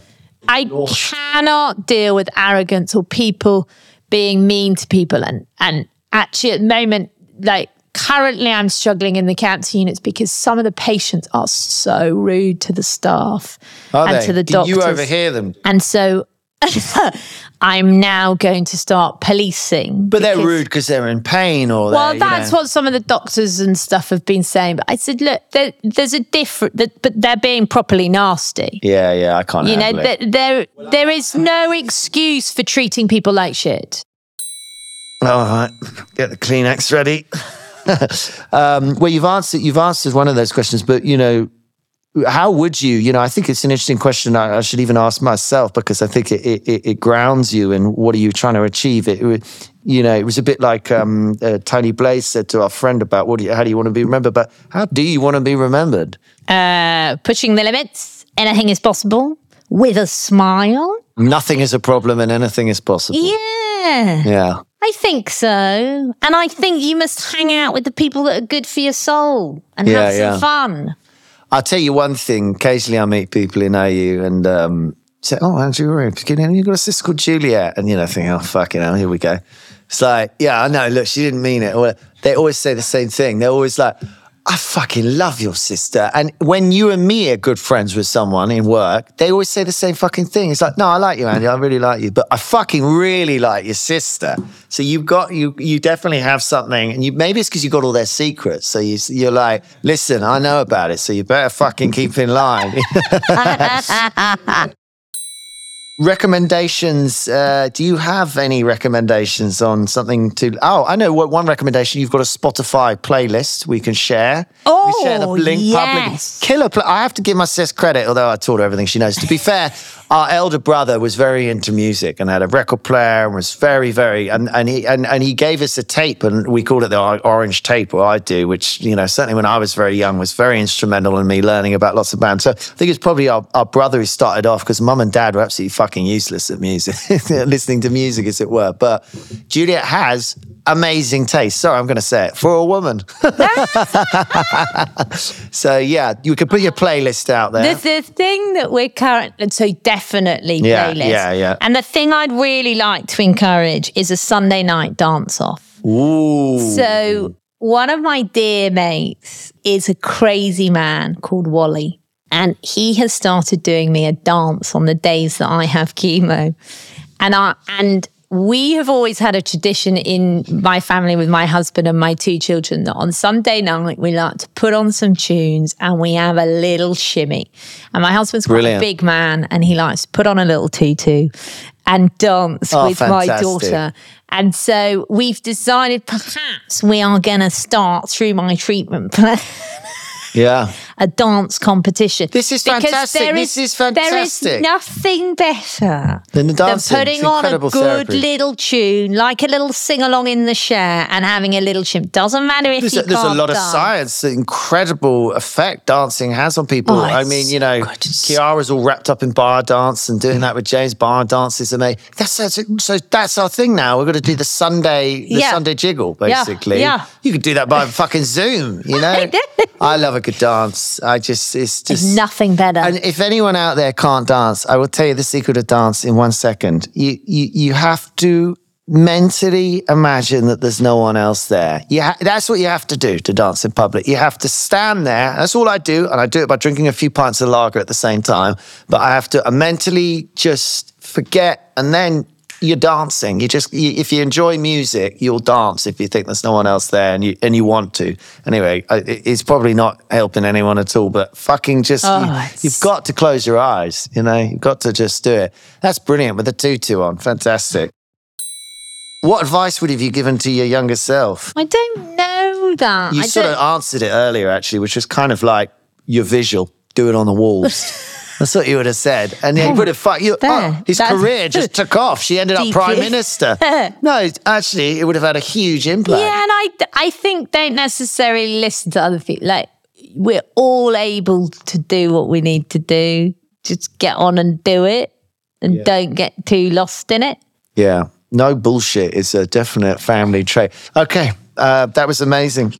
I 0.53 0.65
cannot 0.65 1.87
deal 1.87 2.15
with 2.15 2.29
arrogance 2.37 2.95
or 2.95 3.03
people 3.03 3.69
being 4.11 4.47
mean 4.47 4.75
to 4.77 4.87
people. 4.87 5.25
And 5.25 5.47
and 5.59 5.89
actually, 6.13 6.53
at 6.53 6.61
the 6.61 6.67
moment, 6.67 7.11
like 7.41 7.71
currently, 7.95 8.51
I'm 8.51 8.69
struggling 8.69 9.17
in 9.17 9.27
the 9.27 9.35
cancer 9.35 9.79
units 9.79 10.01
because 10.01 10.31
some 10.31 10.59
of 10.59 10.65
the 10.65 10.73
patients 10.73 11.29
are 11.33 11.49
so 11.49 12.15
rude 12.15 12.61
to 12.63 12.73
the 12.73 12.83
staff 12.83 13.59
Are 13.95 14.07
and 14.07 14.17
they? 14.17 14.27
to 14.27 14.33
the 14.33 14.45
Do 14.45 14.53
doctors. 14.53 14.77
you 14.77 14.83
overhear 14.83 15.31
them? 15.31 15.55
And 15.65 15.83
so. 15.83 16.27
I'm 17.63 18.01
now 18.01 18.35
going 18.35 18.65
to 18.67 18.77
start 18.77 19.21
policing. 19.21 20.09
But 20.09 20.21
they're 20.23 20.37
rude 20.37 20.65
because 20.65 20.89
they're 20.89 21.07
in 21.07 21.23
pain 21.23 21.71
or 21.71 21.93
well, 21.93 22.19
that's 22.19 22.51
know- 22.51 22.59
what 22.59 22.69
some 22.69 22.89
of 22.89 22.93
the 22.93 23.01
doctors 23.01 23.61
and 23.61 23.79
stuff 23.79 24.09
have 24.11 24.25
been 24.25 24.43
saying. 24.43 24.77
But 24.77 24.87
I 24.89 24.97
said, 24.97 25.21
look, 25.21 25.41
there, 25.53 25.73
there's 25.85 26.13
a 26.13 26.21
different, 26.21 26.77
but 26.77 26.91
they're 27.15 27.37
being 27.37 27.69
properly 27.69 28.09
nasty. 28.09 28.81
Yeah, 28.83 29.13
yeah, 29.13 29.37
I 29.37 29.45
can't 29.45 29.69
You 29.69 29.77
know, 29.77 29.83
handle 29.83 30.05
it. 30.05 30.19
th- 30.21 30.33
there 30.33 30.67
there 30.91 31.09
is 31.09 31.35
no 31.37 31.71
excuse 31.73 32.51
for 32.53 32.65
treating 32.65 33.07
people 33.07 33.33
like 33.33 33.55
shit. 33.55 34.03
All 35.23 35.29
right, 35.47 35.71
get 36.17 36.31
the 36.31 36.37
Kleenex 36.37 36.93
ready. 36.93 37.27
um, 38.53 38.97
well, 38.99 39.09
you've 39.11 39.25
answered 39.25 39.61
you've 39.61 39.79
answered 39.79 40.15
one 40.15 40.27
of 40.27 40.35
those 40.35 40.51
questions, 40.51 40.83
but 40.83 41.05
you 41.05 41.17
know, 41.17 41.49
how 42.27 42.51
would 42.51 42.81
you? 42.83 42.97
You 42.99 43.13
know, 43.13 43.21
I 43.21 43.29
think 43.29 43.49
it's 43.49 43.65
an 43.65 43.71
interesting 43.71 43.99
question. 43.99 44.37
I, 44.37 44.59
I 44.59 44.61
should 44.61 44.81
even 44.81 44.97
ask 44.97 45.23
myself 45.23 45.73
because 45.73 46.03
I 46.03 46.07
think 46.07 46.31
it, 46.33 46.43
it, 46.45 46.87
it- 46.87 47.01
grounds 47.01 47.53
you 47.55 47.73
in 47.73 47.95
what 47.97 48.15
are 48.15 48.19
you 48.19 48.33
trying 48.33 48.55
to 48.55 48.63
achieve. 48.65 49.09
It, 49.09 49.23
it 49.23 49.71
you 49.85 50.03
know, 50.03 50.15
it 50.15 50.25
was 50.25 50.39
a 50.39 50.43
bit 50.43 50.61
like 50.61 50.93
um, 50.93 51.35
uh, 51.43 51.59
Tony 51.65 51.91
Blair's 51.91 52.25
said 52.27 52.49
to 52.51 52.63
our 52.63 52.69
friend 52.71 53.03
about 53.03 53.27
what 53.27 53.39
do 53.39 53.45
you, 53.47 53.53
how 53.55 53.65
do 53.65 53.71
you 53.71 53.77
want 53.77 53.87
to 53.87 53.93
be 53.93 54.05
remembered, 54.05 54.33
but 54.35 54.53
how 54.71 54.85
do 54.87 55.03
you 55.03 55.21
want 55.21 55.35
to 55.35 55.41
be 55.41 55.57
remembered? 55.57 56.19
Uh, 56.49 57.17
pushing 57.25 57.57
the 57.57 57.65
limits, 57.65 58.25
anything 58.37 58.69
is 58.69 58.79
possible 58.79 59.37
with 59.71 59.97
a 59.97 60.07
smile. 60.07 60.97
Nothing 61.17 61.61
is 61.61 61.75
a 61.75 61.81
problem 61.81 62.21
and 62.21 62.31
anything 62.31 62.69
is 62.69 62.79
possible. 62.81 63.19
Yeah, 63.21 64.23
Yeah. 64.25 64.55
I 64.85 64.93
think 64.95 65.31
so. 65.31 65.49
And 65.49 66.35
I 66.37 66.49
think 66.49 66.83
you 66.83 66.97
must 66.97 67.33
hang 67.33 67.53
out 67.53 67.73
with 67.75 67.85
the 67.85 67.93
people 67.93 68.25
that 68.25 68.43
are 68.43 68.47
good 68.47 68.67
for 68.67 68.81
your 68.81 68.93
soul 68.93 69.63
and 69.77 69.89
Yeah, 69.89 70.03
have 70.03 70.13
some 70.13 70.21
yeah. 70.21 70.39
fun. 70.39 70.97
I'll 71.53 71.63
tell 71.63 71.79
you 71.79 71.93
one 71.93 72.15
thing. 72.15 72.55
Occasionally, 72.55 72.99
I 72.99 73.05
meet 73.05 73.31
people 73.31 73.61
in 73.61 73.77
AU 73.77 74.25
and 74.25 74.47
um, 74.47 74.97
say, 75.21 75.37
"Oh, 75.41 75.59
Andrew 75.59 75.89
Roops, 75.89 76.29
you 76.29 76.35
know, 76.35 76.49
you've 76.49 76.65
got 76.65 76.75
a 76.75 76.79
sister 76.79 77.05
called 77.05 77.19
Juliet," 77.19 77.77
and 77.77 77.89
you 77.89 77.97
know, 77.97 78.07
think, 78.07 78.31
"Oh, 78.31 78.39
fucking 78.39 78.81
hell, 78.81 78.95
here 78.95 79.09
we 79.09 79.19
go." 79.19 79.39
It's 79.87 80.01
like, 80.01 80.33
yeah, 80.39 80.65
I 80.65 80.69
know. 80.69 80.89
Look, 80.89 81.07
she 81.07 81.21
didn't 81.21 81.43
mean 81.43 81.63
it. 81.63 81.75
Or 81.75 81.95
they 82.23 82.35
always 82.35 82.57
say 82.57 82.73
the 82.73 82.81
same 82.81 83.11
thing. 83.11 83.39
They're 83.39 83.51
always 83.51 83.79
like, 83.79 83.99
"I 84.47 84.57
fucking 84.57 85.19
love 85.19 85.41
your 85.41 85.55
sister." 85.55 86.11
And 86.15 86.33
when 86.39 86.73
you 86.73 86.91
and 86.91 87.07
me 87.07 87.31
are 87.31 87.37
good 87.37 87.59
friends 87.59 87.95
with 87.95 88.07
someone 88.07 88.51
in 88.51 88.65
work, 88.65 89.17
they 89.17 89.31
always 89.31 89.49
say 89.49 89.65
the 89.65 89.73
same 89.73 89.95
fucking 89.95 90.27
thing. 90.27 90.51
It's 90.51 90.61
like, 90.63 90.77
"No, 90.79 90.87
I 90.87 90.97
like 90.97 91.19
you, 91.19 91.29
Andy. 91.29 91.47
I 91.47 91.57
really 91.57 91.79
like 91.79 92.03
you, 92.03 92.11
but 92.11 92.27
I 92.31 92.37
fucking 92.37 92.85
really 92.85 93.39
like 93.39 93.65
your 93.65 93.75
sister." 93.75 94.37
So 94.69 94.83
you've 94.83 95.07
got 95.07 95.33
you 95.33 95.55
you 95.59 95.79
definitely 95.79 96.21
have 96.21 96.43
something, 96.43 96.93
and 96.93 97.05
you 97.05 97.13
maybe 97.13 97.41
it's 97.41 97.49
because 97.49 97.65
you 97.65 97.71
got 97.71 97.85
all 97.85 97.93
their 97.93 98.07
secrets. 98.07 98.67
So 98.67 98.79
you 98.79 98.99
you're 99.09 99.31
like, 99.31 99.65
listen, 99.83 100.23
I 100.23 100.39
know 100.39 100.61
about 100.61 100.91
it, 100.91 100.99
so 100.99 101.13
you 101.13 101.25
better 101.25 101.49
fucking 101.49 101.93
keep 101.93 102.19
in 102.19 102.31
line. 102.31 102.73
recommendations 105.99 107.29
uh, 107.29 107.69
do 107.75 107.85
you 107.85 107.97
have 107.97 108.37
any 108.39 108.65
recommendations 108.65 109.61
on 109.61 109.87
something 109.87 110.31
to 110.31 110.57
oh 110.63 110.85
i 110.87 110.97
know 110.97 111.13
what 111.13 111.31
one 111.31 111.47
recommendation 111.47 112.01
you've 112.01 112.11
got 112.11 112.21
a 112.21 112.25
spotify 112.25 112.97
playlist 112.97 113.67
we 113.67 113.79
can 113.79 113.93
share. 113.95 114.47
We 114.67 114.95
share 115.03 115.19
the 115.19 115.27
Oh, 115.29 115.35
yes. 115.37 116.39
public 116.41 116.49
killer 116.49 116.69
pla- 116.71 116.85
i 116.87 117.03
have 117.03 117.15
to 117.15 117.23
give 117.23 117.37
my 117.37 117.45
sis 117.45 117.73
credit 117.73 118.07
although 118.09 118.31
i 118.31 118.37
taught 118.37 118.59
her 118.61 118.65
everything 118.65 118.87
she 118.87 118.99
knows. 118.99 119.17
To 119.17 119.27
be 119.27 119.37
fair 119.39 119.71
our 120.13 120.29
elder 120.29 120.59
brother 120.59 121.01
was 121.01 121.15
very 121.15 121.49
into 121.49 121.73
music 121.73 122.21
and 122.21 122.29
had 122.29 122.43
a 122.43 122.47
record 122.47 122.83
player 122.83 123.25
and 123.25 123.35
was 123.35 123.55
very 123.55 123.91
very 123.91 124.29
and, 124.29 124.51
and 124.51 124.69
he 124.69 124.87
and, 124.87 125.07
and 125.07 125.23
he 125.23 125.33
gave 125.33 125.63
us 125.63 125.79
a 125.79 125.83
tape 125.83 126.23
and 126.23 126.47
we 126.49 126.63
called 126.63 126.85
it 126.85 126.89
the 126.89 127.21
orange 127.25 127.63
tape 127.63 127.95
or 127.95 128.05
i 128.05 128.19
do 128.19 128.47
which 128.47 128.79
you 128.83 128.95
know 128.95 129.07
certainly 129.07 129.35
when 129.35 129.47
i 129.47 129.57
was 129.57 129.73
very 129.73 129.95
young 129.95 130.19
was 130.19 130.35
very 130.35 130.61
instrumental 130.61 131.19
in 131.19 131.27
me 131.27 131.41
learning 131.41 131.73
about 131.73 131.95
lots 131.95 132.13
of 132.13 132.21
bands. 132.21 132.45
So 132.45 132.51
i 132.51 132.55
think 132.55 132.91
it's 132.91 132.99
probably 132.99 133.31
our, 133.31 133.47
our 133.55 133.65
brother 133.65 134.01
who 134.01 134.05
started 134.05 134.45
off 134.45 134.61
because 134.61 134.83
mum 134.83 135.01
and 135.01 135.11
dad 135.11 135.35
were 135.35 135.41
absolutely 135.41 135.71
fucking 135.71 136.05
useless 136.05 136.51
at 136.51 136.61
music 136.61 136.95
listening 137.31 137.81
to 137.81 137.89
music 137.89 138.27
as 138.27 138.39
it 138.43 138.51
were. 138.51 138.75
But 138.75 139.09
juliet 139.49 139.87
has 139.87 140.37
amazing 140.67 141.27
taste 141.27 141.61
sorry 141.61 141.79
i'm 141.79 141.87
going 141.87 141.97
to 141.97 142.01
say 142.03 142.27
it 142.27 142.37
for 142.37 142.55
a 142.55 142.65
woman 142.65 143.01
so 145.51 145.79
yeah 145.79 146.15
you 146.23 146.35
can 146.37 146.49
put 146.49 146.61
your 146.61 146.73
playlist 146.73 147.31
out 147.31 147.53
there 147.53 147.75
The, 147.75 147.81
the 147.81 148.03
thing 148.03 148.55
that 148.55 148.71
we're 148.71 148.89
currently, 148.89 149.49
so 149.51 149.73
definitely 149.83 150.57
Yeah, 150.59 150.93
playlist. 150.93 151.09
yeah, 151.09 151.33
yeah. 151.33 151.57
And 151.61 151.75
the 151.75 151.83
thing 151.83 152.13
I'd 152.13 152.33
really 152.33 152.75
like 152.75 153.07
to 153.09 153.23
encourage 153.23 153.93
is 153.97 154.11
a 154.11 154.17
Sunday 154.17 154.63
night 154.63 154.97
dance 154.97 155.41
off. 155.41 155.81
Ooh. 155.85 156.59
So 156.77 157.35
one 157.59 157.91
of 157.91 158.01
my 158.01 158.23
dear 158.23 158.71
mates 158.71 159.53
is 159.65 159.89
a 159.89 159.95
crazy 159.95 160.71
man 160.71 161.17
called 161.17 161.47
Wally. 161.47 162.01
And 162.31 162.57
he 162.63 162.95
has 162.95 163.13
started 163.13 163.63
doing 163.63 163.93
me 163.93 164.07
a 164.07 164.13
dance 164.13 164.75
on 164.75 164.87
the 164.87 164.95
days 164.95 165.39
that 165.39 165.49
I 165.51 165.67
have 165.67 165.95
chemo. 165.95 166.55
And 167.21 167.35
I 167.35 167.55
and 167.69 168.09
we 168.33 168.73
have 168.73 168.89
always 168.89 169.19
had 169.19 169.37
a 169.37 169.43
tradition 169.43 169.99
in 169.99 170.43
my 170.49 170.81
family 170.81 171.17
with 171.17 171.29
my 171.29 171.45
husband 171.45 171.87
and 171.87 172.01
my 172.01 172.15
two 172.15 172.39
children 172.39 172.85
that 172.85 172.95
on 172.95 173.13
Sunday 173.13 173.61
night 173.61 173.99
we 173.99 174.13
like 174.13 174.39
to 174.39 174.49
put 174.55 174.73
on 174.73 174.91
some 174.91 175.15
tunes 175.15 175.77
and 175.81 176.01
we 176.01 176.15
have 176.15 176.39
a 176.39 176.47
little 176.47 176.95
shimmy. 176.95 177.51
And 177.93 178.01
my 178.01 178.11
husband's 178.11 178.47
quite 178.47 178.55
Brilliant. 178.55 178.83
a 178.83 178.87
big 178.87 179.03
man 179.03 179.47
and 179.51 179.63
he 179.63 179.75
likes 179.75 180.03
to 180.03 180.09
put 180.09 180.27
on 180.27 180.39
a 180.39 180.47
little 180.47 180.71
tutu 180.71 181.29
and 181.87 182.17
dance 182.17 182.73
Oh, 182.73 182.89
with 182.89 183.01
my 183.01 183.27
daughter. 183.27 183.93
And 184.31 184.55
so 184.55 185.05
we've 185.11 185.43
decided 185.43 186.07
perhaps 186.07 186.83
we 186.83 187.03
are 187.03 187.21
going 187.21 187.41
to 187.41 187.51
start 187.51 188.09
through 188.09 188.33
my 188.33 188.55
treatment 188.55 189.13
plan 189.13 189.39
yeah 190.35 190.73
a 191.03 191.07
dance 191.09 191.59
competition. 191.59 192.29
This 192.31 192.53
is 192.53 192.63
Because 192.63 192.85
fantastic. 192.85 193.21
there 193.21 193.35
This 193.35 193.57
is 193.57 193.75
fantastic. 193.75 194.53
is 194.53 194.63
nothing 194.63 195.35
better 195.35 196.23
Than 196.33 196.47
the 196.47 196.55
dancing. 196.55 196.97
putting 196.97 197.25
on 197.25 197.45
a 197.45 197.59
good 197.59 197.73
therapy. 197.73 198.21
little 198.21 198.55
tune, 198.55 199.13
like 199.15 199.43
a 199.43 199.47
little 199.55 199.73
sing 199.73 200.01
along 200.03 200.29
in 200.29 200.47
the 200.47 200.55
shower, 200.55 201.07
and 201.11 201.25
having 201.25 201.55
a 201.55 201.61
little 201.61 201.83
chimp. 201.83 202.13
Doesn't 202.13 202.47
matter 202.47 202.71
if 202.71 202.83
There's 202.83 202.95
you 202.95 203.01
a, 203.03 203.05
there's 203.05 203.25
a 203.25 203.35
lot 203.35 203.51
of 203.51 203.57
science, 203.57 204.21
the 204.21 204.29
incredible 204.31 205.33
effect 205.33 205.87
dancing 205.87 206.31
has 206.31 206.57
on 206.57 206.67
people. 206.67 206.97
Oh, 207.01 207.03
I 207.05 207.25
mean, 207.25 207.49
you 207.49 207.59
know. 207.59 207.83
It's 207.91 208.29
Kiara's 208.29 208.71
all 208.71 208.83
wrapped 208.85 209.11
up 209.11 209.23
in 209.25 209.33
bar 209.33 209.63
dance 209.63 210.09
and 210.09 210.21
doing 210.21 210.41
that 210.41 210.55
with 210.55 210.65
James. 210.65 210.95
Bar 210.95 211.25
dances, 211.25 211.73
and 211.73 211.83
they 211.83 211.97
That's 212.17 212.31
so, 212.33 212.49
so 212.79 212.99
that's 213.11 213.37
our 213.39 213.49
thing 213.49 213.75
now. 213.75 213.99
We're 213.99 214.05
going 214.05 214.15
to 214.15 214.21
do 214.21 214.37
the 214.37 214.45
Sunday, 214.45 215.23
the 215.23 215.41
Yeah. 215.41 215.51
Sunday 215.51 215.75
jiggle, 215.75 216.17
Yeah, 216.21 216.45
basically. 216.45 216.81
yeah. 216.81 217.07
You 217.23 217.33
could 217.33 217.43
do 217.43 217.55
that 217.55 217.69
by 217.69 217.87
fucking 217.87 218.25
Zoom. 218.25 218.83
You 218.85 219.01
know, 219.05 219.31
I 219.81 219.97
love 219.97 220.15
a 220.15 220.21
good 220.21 220.39
dance. 220.39 220.92
I 221.01 221.19
just, 221.19 221.55
it's 221.55 221.83
There's 221.83 222.03
just 222.03 222.17
nothing 222.17 222.57
better. 222.57 222.81
And 222.81 222.97
if 222.99 223.21
anyone 223.21 223.57
out 223.57 223.77
there 223.77 223.93
can't 223.93 224.27
dance, 224.27 224.67
I 224.67 224.77
will 224.77 224.89
tell 224.89 225.07
you 225.07 225.15
the 225.15 225.25
secret 225.25 225.57
of 225.57 225.67
dance 225.67 226.05
in 226.05 226.17
one 226.17 226.33
second. 226.33 226.89
You 226.95 227.19
you 227.25 227.49
you 227.53 227.73
have 227.75 228.15
to 228.17 228.57
mentally 228.89 229.83
imagine 229.89 230.47
that 230.47 230.61
there's 230.61 230.81
no 230.81 230.97
one 230.97 231.17
else 231.17 231.49
there. 231.49 231.85
You 231.89 232.03
ha- 232.03 232.17
that's 232.21 232.49
what 232.49 232.59
you 232.59 232.67
have 232.67 232.87
to 232.89 232.97
do 232.97 233.19
to 233.21 233.33
dance 233.33 233.65
in 233.65 233.73
public. 233.73 234.07
You 234.07 234.17
have 234.17 234.39
to 234.39 234.49
stand 234.49 235.07
there. 235.07 235.35
That's 235.37 235.55
all 235.55 235.69
I 235.69 235.79
do, 235.79 236.09
and 236.11 236.21
I 236.21 236.27
do 236.27 236.43
it 236.43 236.49
by 236.49 236.57
drinking 236.57 236.89
a 236.89 236.93
few 236.93 237.11
pints 237.11 237.41
of 237.41 237.49
lager 237.49 237.79
at 237.79 237.87
the 237.87 237.95
same 237.95 238.23
time. 238.23 238.57
But 238.89 239.01
I 239.01 239.15
have 239.15 239.29
to 239.31 239.51
mentally 239.51 240.29
just 240.35 241.01
forget, 241.01 241.73
and 241.77 241.95
then 241.95 242.27
you're 242.63 242.77
dancing. 242.77 243.41
You 243.41 243.49
just 243.49 243.73
you, 243.73 243.91
if 243.93 244.13
you 244.13 244.23
enjoy 244.23 244.57
music, 244.59 245.21
you'll 245.21 245.41
dance 245.41 245.87
if 245.87 246.01
you 246.01 246.09
think 246.09 246.27
there's 246.27 246.45
no 246.45 246.53
one 246.53 246.67
else 246.67 246.89
there 246.89 247.15
and 247.15 247.25
you 247.25 247.37
and 247.43 247.55
you 247.55 247.65
want 247.65 247.95
to. 247.95 248.17
Anyway, 248.47 248.85
it's 248.91 249.43
probably 249.43 249.75
not 249.75 250.03
helping 250.11 250.45
anyone 250.45 250.79
at 250.79 250.95
all. 250.97 251.11
But 251.11 251.37
fucking 251.37 251.83
just 251.83 252.05
oh, 252.07 252.25
you, 252.25 252.59
you've 252.63 252.81
got 252.81 253.05
to 253.07 253.13
close 253.13 253.47
your 253.47 253.59
eyes. 253.59 254.09
You 254.13 254.23
know, 254.23 254.39
you've 254.39 254.61
got 254.61 254.81
to 254.83 254.93
just 254.93 255.25
do 255.25 255.33
it. 255.33 255.55
That's 255.81 255.99
brilliant 255.99 256.37
with 256.37 256.47
the 256.47 256.53
tutu 256.53 257.01
on. 257.01 257.19
Fantastic. 257.19 257.91
What 259.23 259.43
advice 259.43 259.81
would 259.81 259.91
have 259.91 260.01
you 260.01 260.11
given 260.11 260.39
to 260.39 260.51
your 260.51 260.67
younger 260.67 260.97
self? 260.97 261.53
I 261.57 261.65
don't 261.65 262.17
know 262.17 262.75
that. 262.77 263.15
You 263.15 263.23
I 263.23 263.27
sort 263.27 263.45
don't, 263.45 263.55
of 263.55 263.75
answered 263.77 264.03
it 264.03 264.11
earlier, 264.11 264.49
actually, 264.49 264.81
which 264.81 264.97
was 264.97 265.07
kind 265.07 265.31
of 265.31 265.45
like 265.45 265.71
your 266.07 266.25
visual, 266.25 266.73
do 266.95 267.09
it 267.09 267.15
on 267.15 267.27
the 267.27 267.33
walls. 267.33 268.09
That's 268.43 268.57
what 268.57 268.67
you 268.67 268.77
would 268.79 268.87
have 268.87 268.97
said. 268.97 269.39
And 269.41 269.57
he 269.57 269.71
would 269.71 269.87
have 269.87 269.97
fucked 269.97 270.23
you. 270.23 270.37
Oh, 270.43 270.83
his 270.85 270.99
That's- 270.99 271.17
career 271.17 271.49
just 271.49 271.75
took 271.81 271.95
off. 271.95 272.21
She 272.21 272.41
ended 272.41 272.57
up 272.57 272.65
Deeply. 272.65 272.73
prime 272.73 272.99
minister. 272.99 273.57
no, 274.03 274.29
actually, 274.45 274.99
it 274.99 275.05
would 275.05 275.15
have 275.15 275.23
had 275.23 275.37
a 275.37 275.41
huge 275.41 275.87
impact. 275.87 276.19
Yeah, 276.19 276.43
and 276.43 276.51
I, 276.51 276.69
I 276.95 277.11
think 277.11 277.53
don't 277.53 277.77
necessarily 277.77 278.61
listen 278.61 278.91
to 278.93 279.01
other 279.01 279.21
people. 279.21 279.47
Like 279.47 279.69
we're 280.17 280.43
all 280.57 280.97
able 280.97 281.51
to 281.51 281.79
do 281.79 282.13
what 282.13 282.29
we 282.29 282.41
need 282.41 282.69
to 282.71 282.81
do. 282.81 283.33
Just 283.63 283.97
get 284.01 284.17
on 284.17 284.39
and 284.39 284.63
do 284.65 284.87
it, 284.87 285.13
and 285.61 285.85
don't 285.85 286.15
get 286.17 286.35
too 286.45 286.71
lost 286.71 287.13
in 287.13 287.23
it. 287.23 287.39
Yeah. 287.77 288.09
No 288.33 288.57
bullshit 288.57 289.15
is 289.15 289.37
a 289.37 289.47
definite 289.47 290.01
family 290.01 290.43
trait. 290.43 290.73
Okay. 290.97 291.31
Uh, 291.57 291.87
that 291.87 292.09
was 292.09 292.21
amazing. 292.21 292.71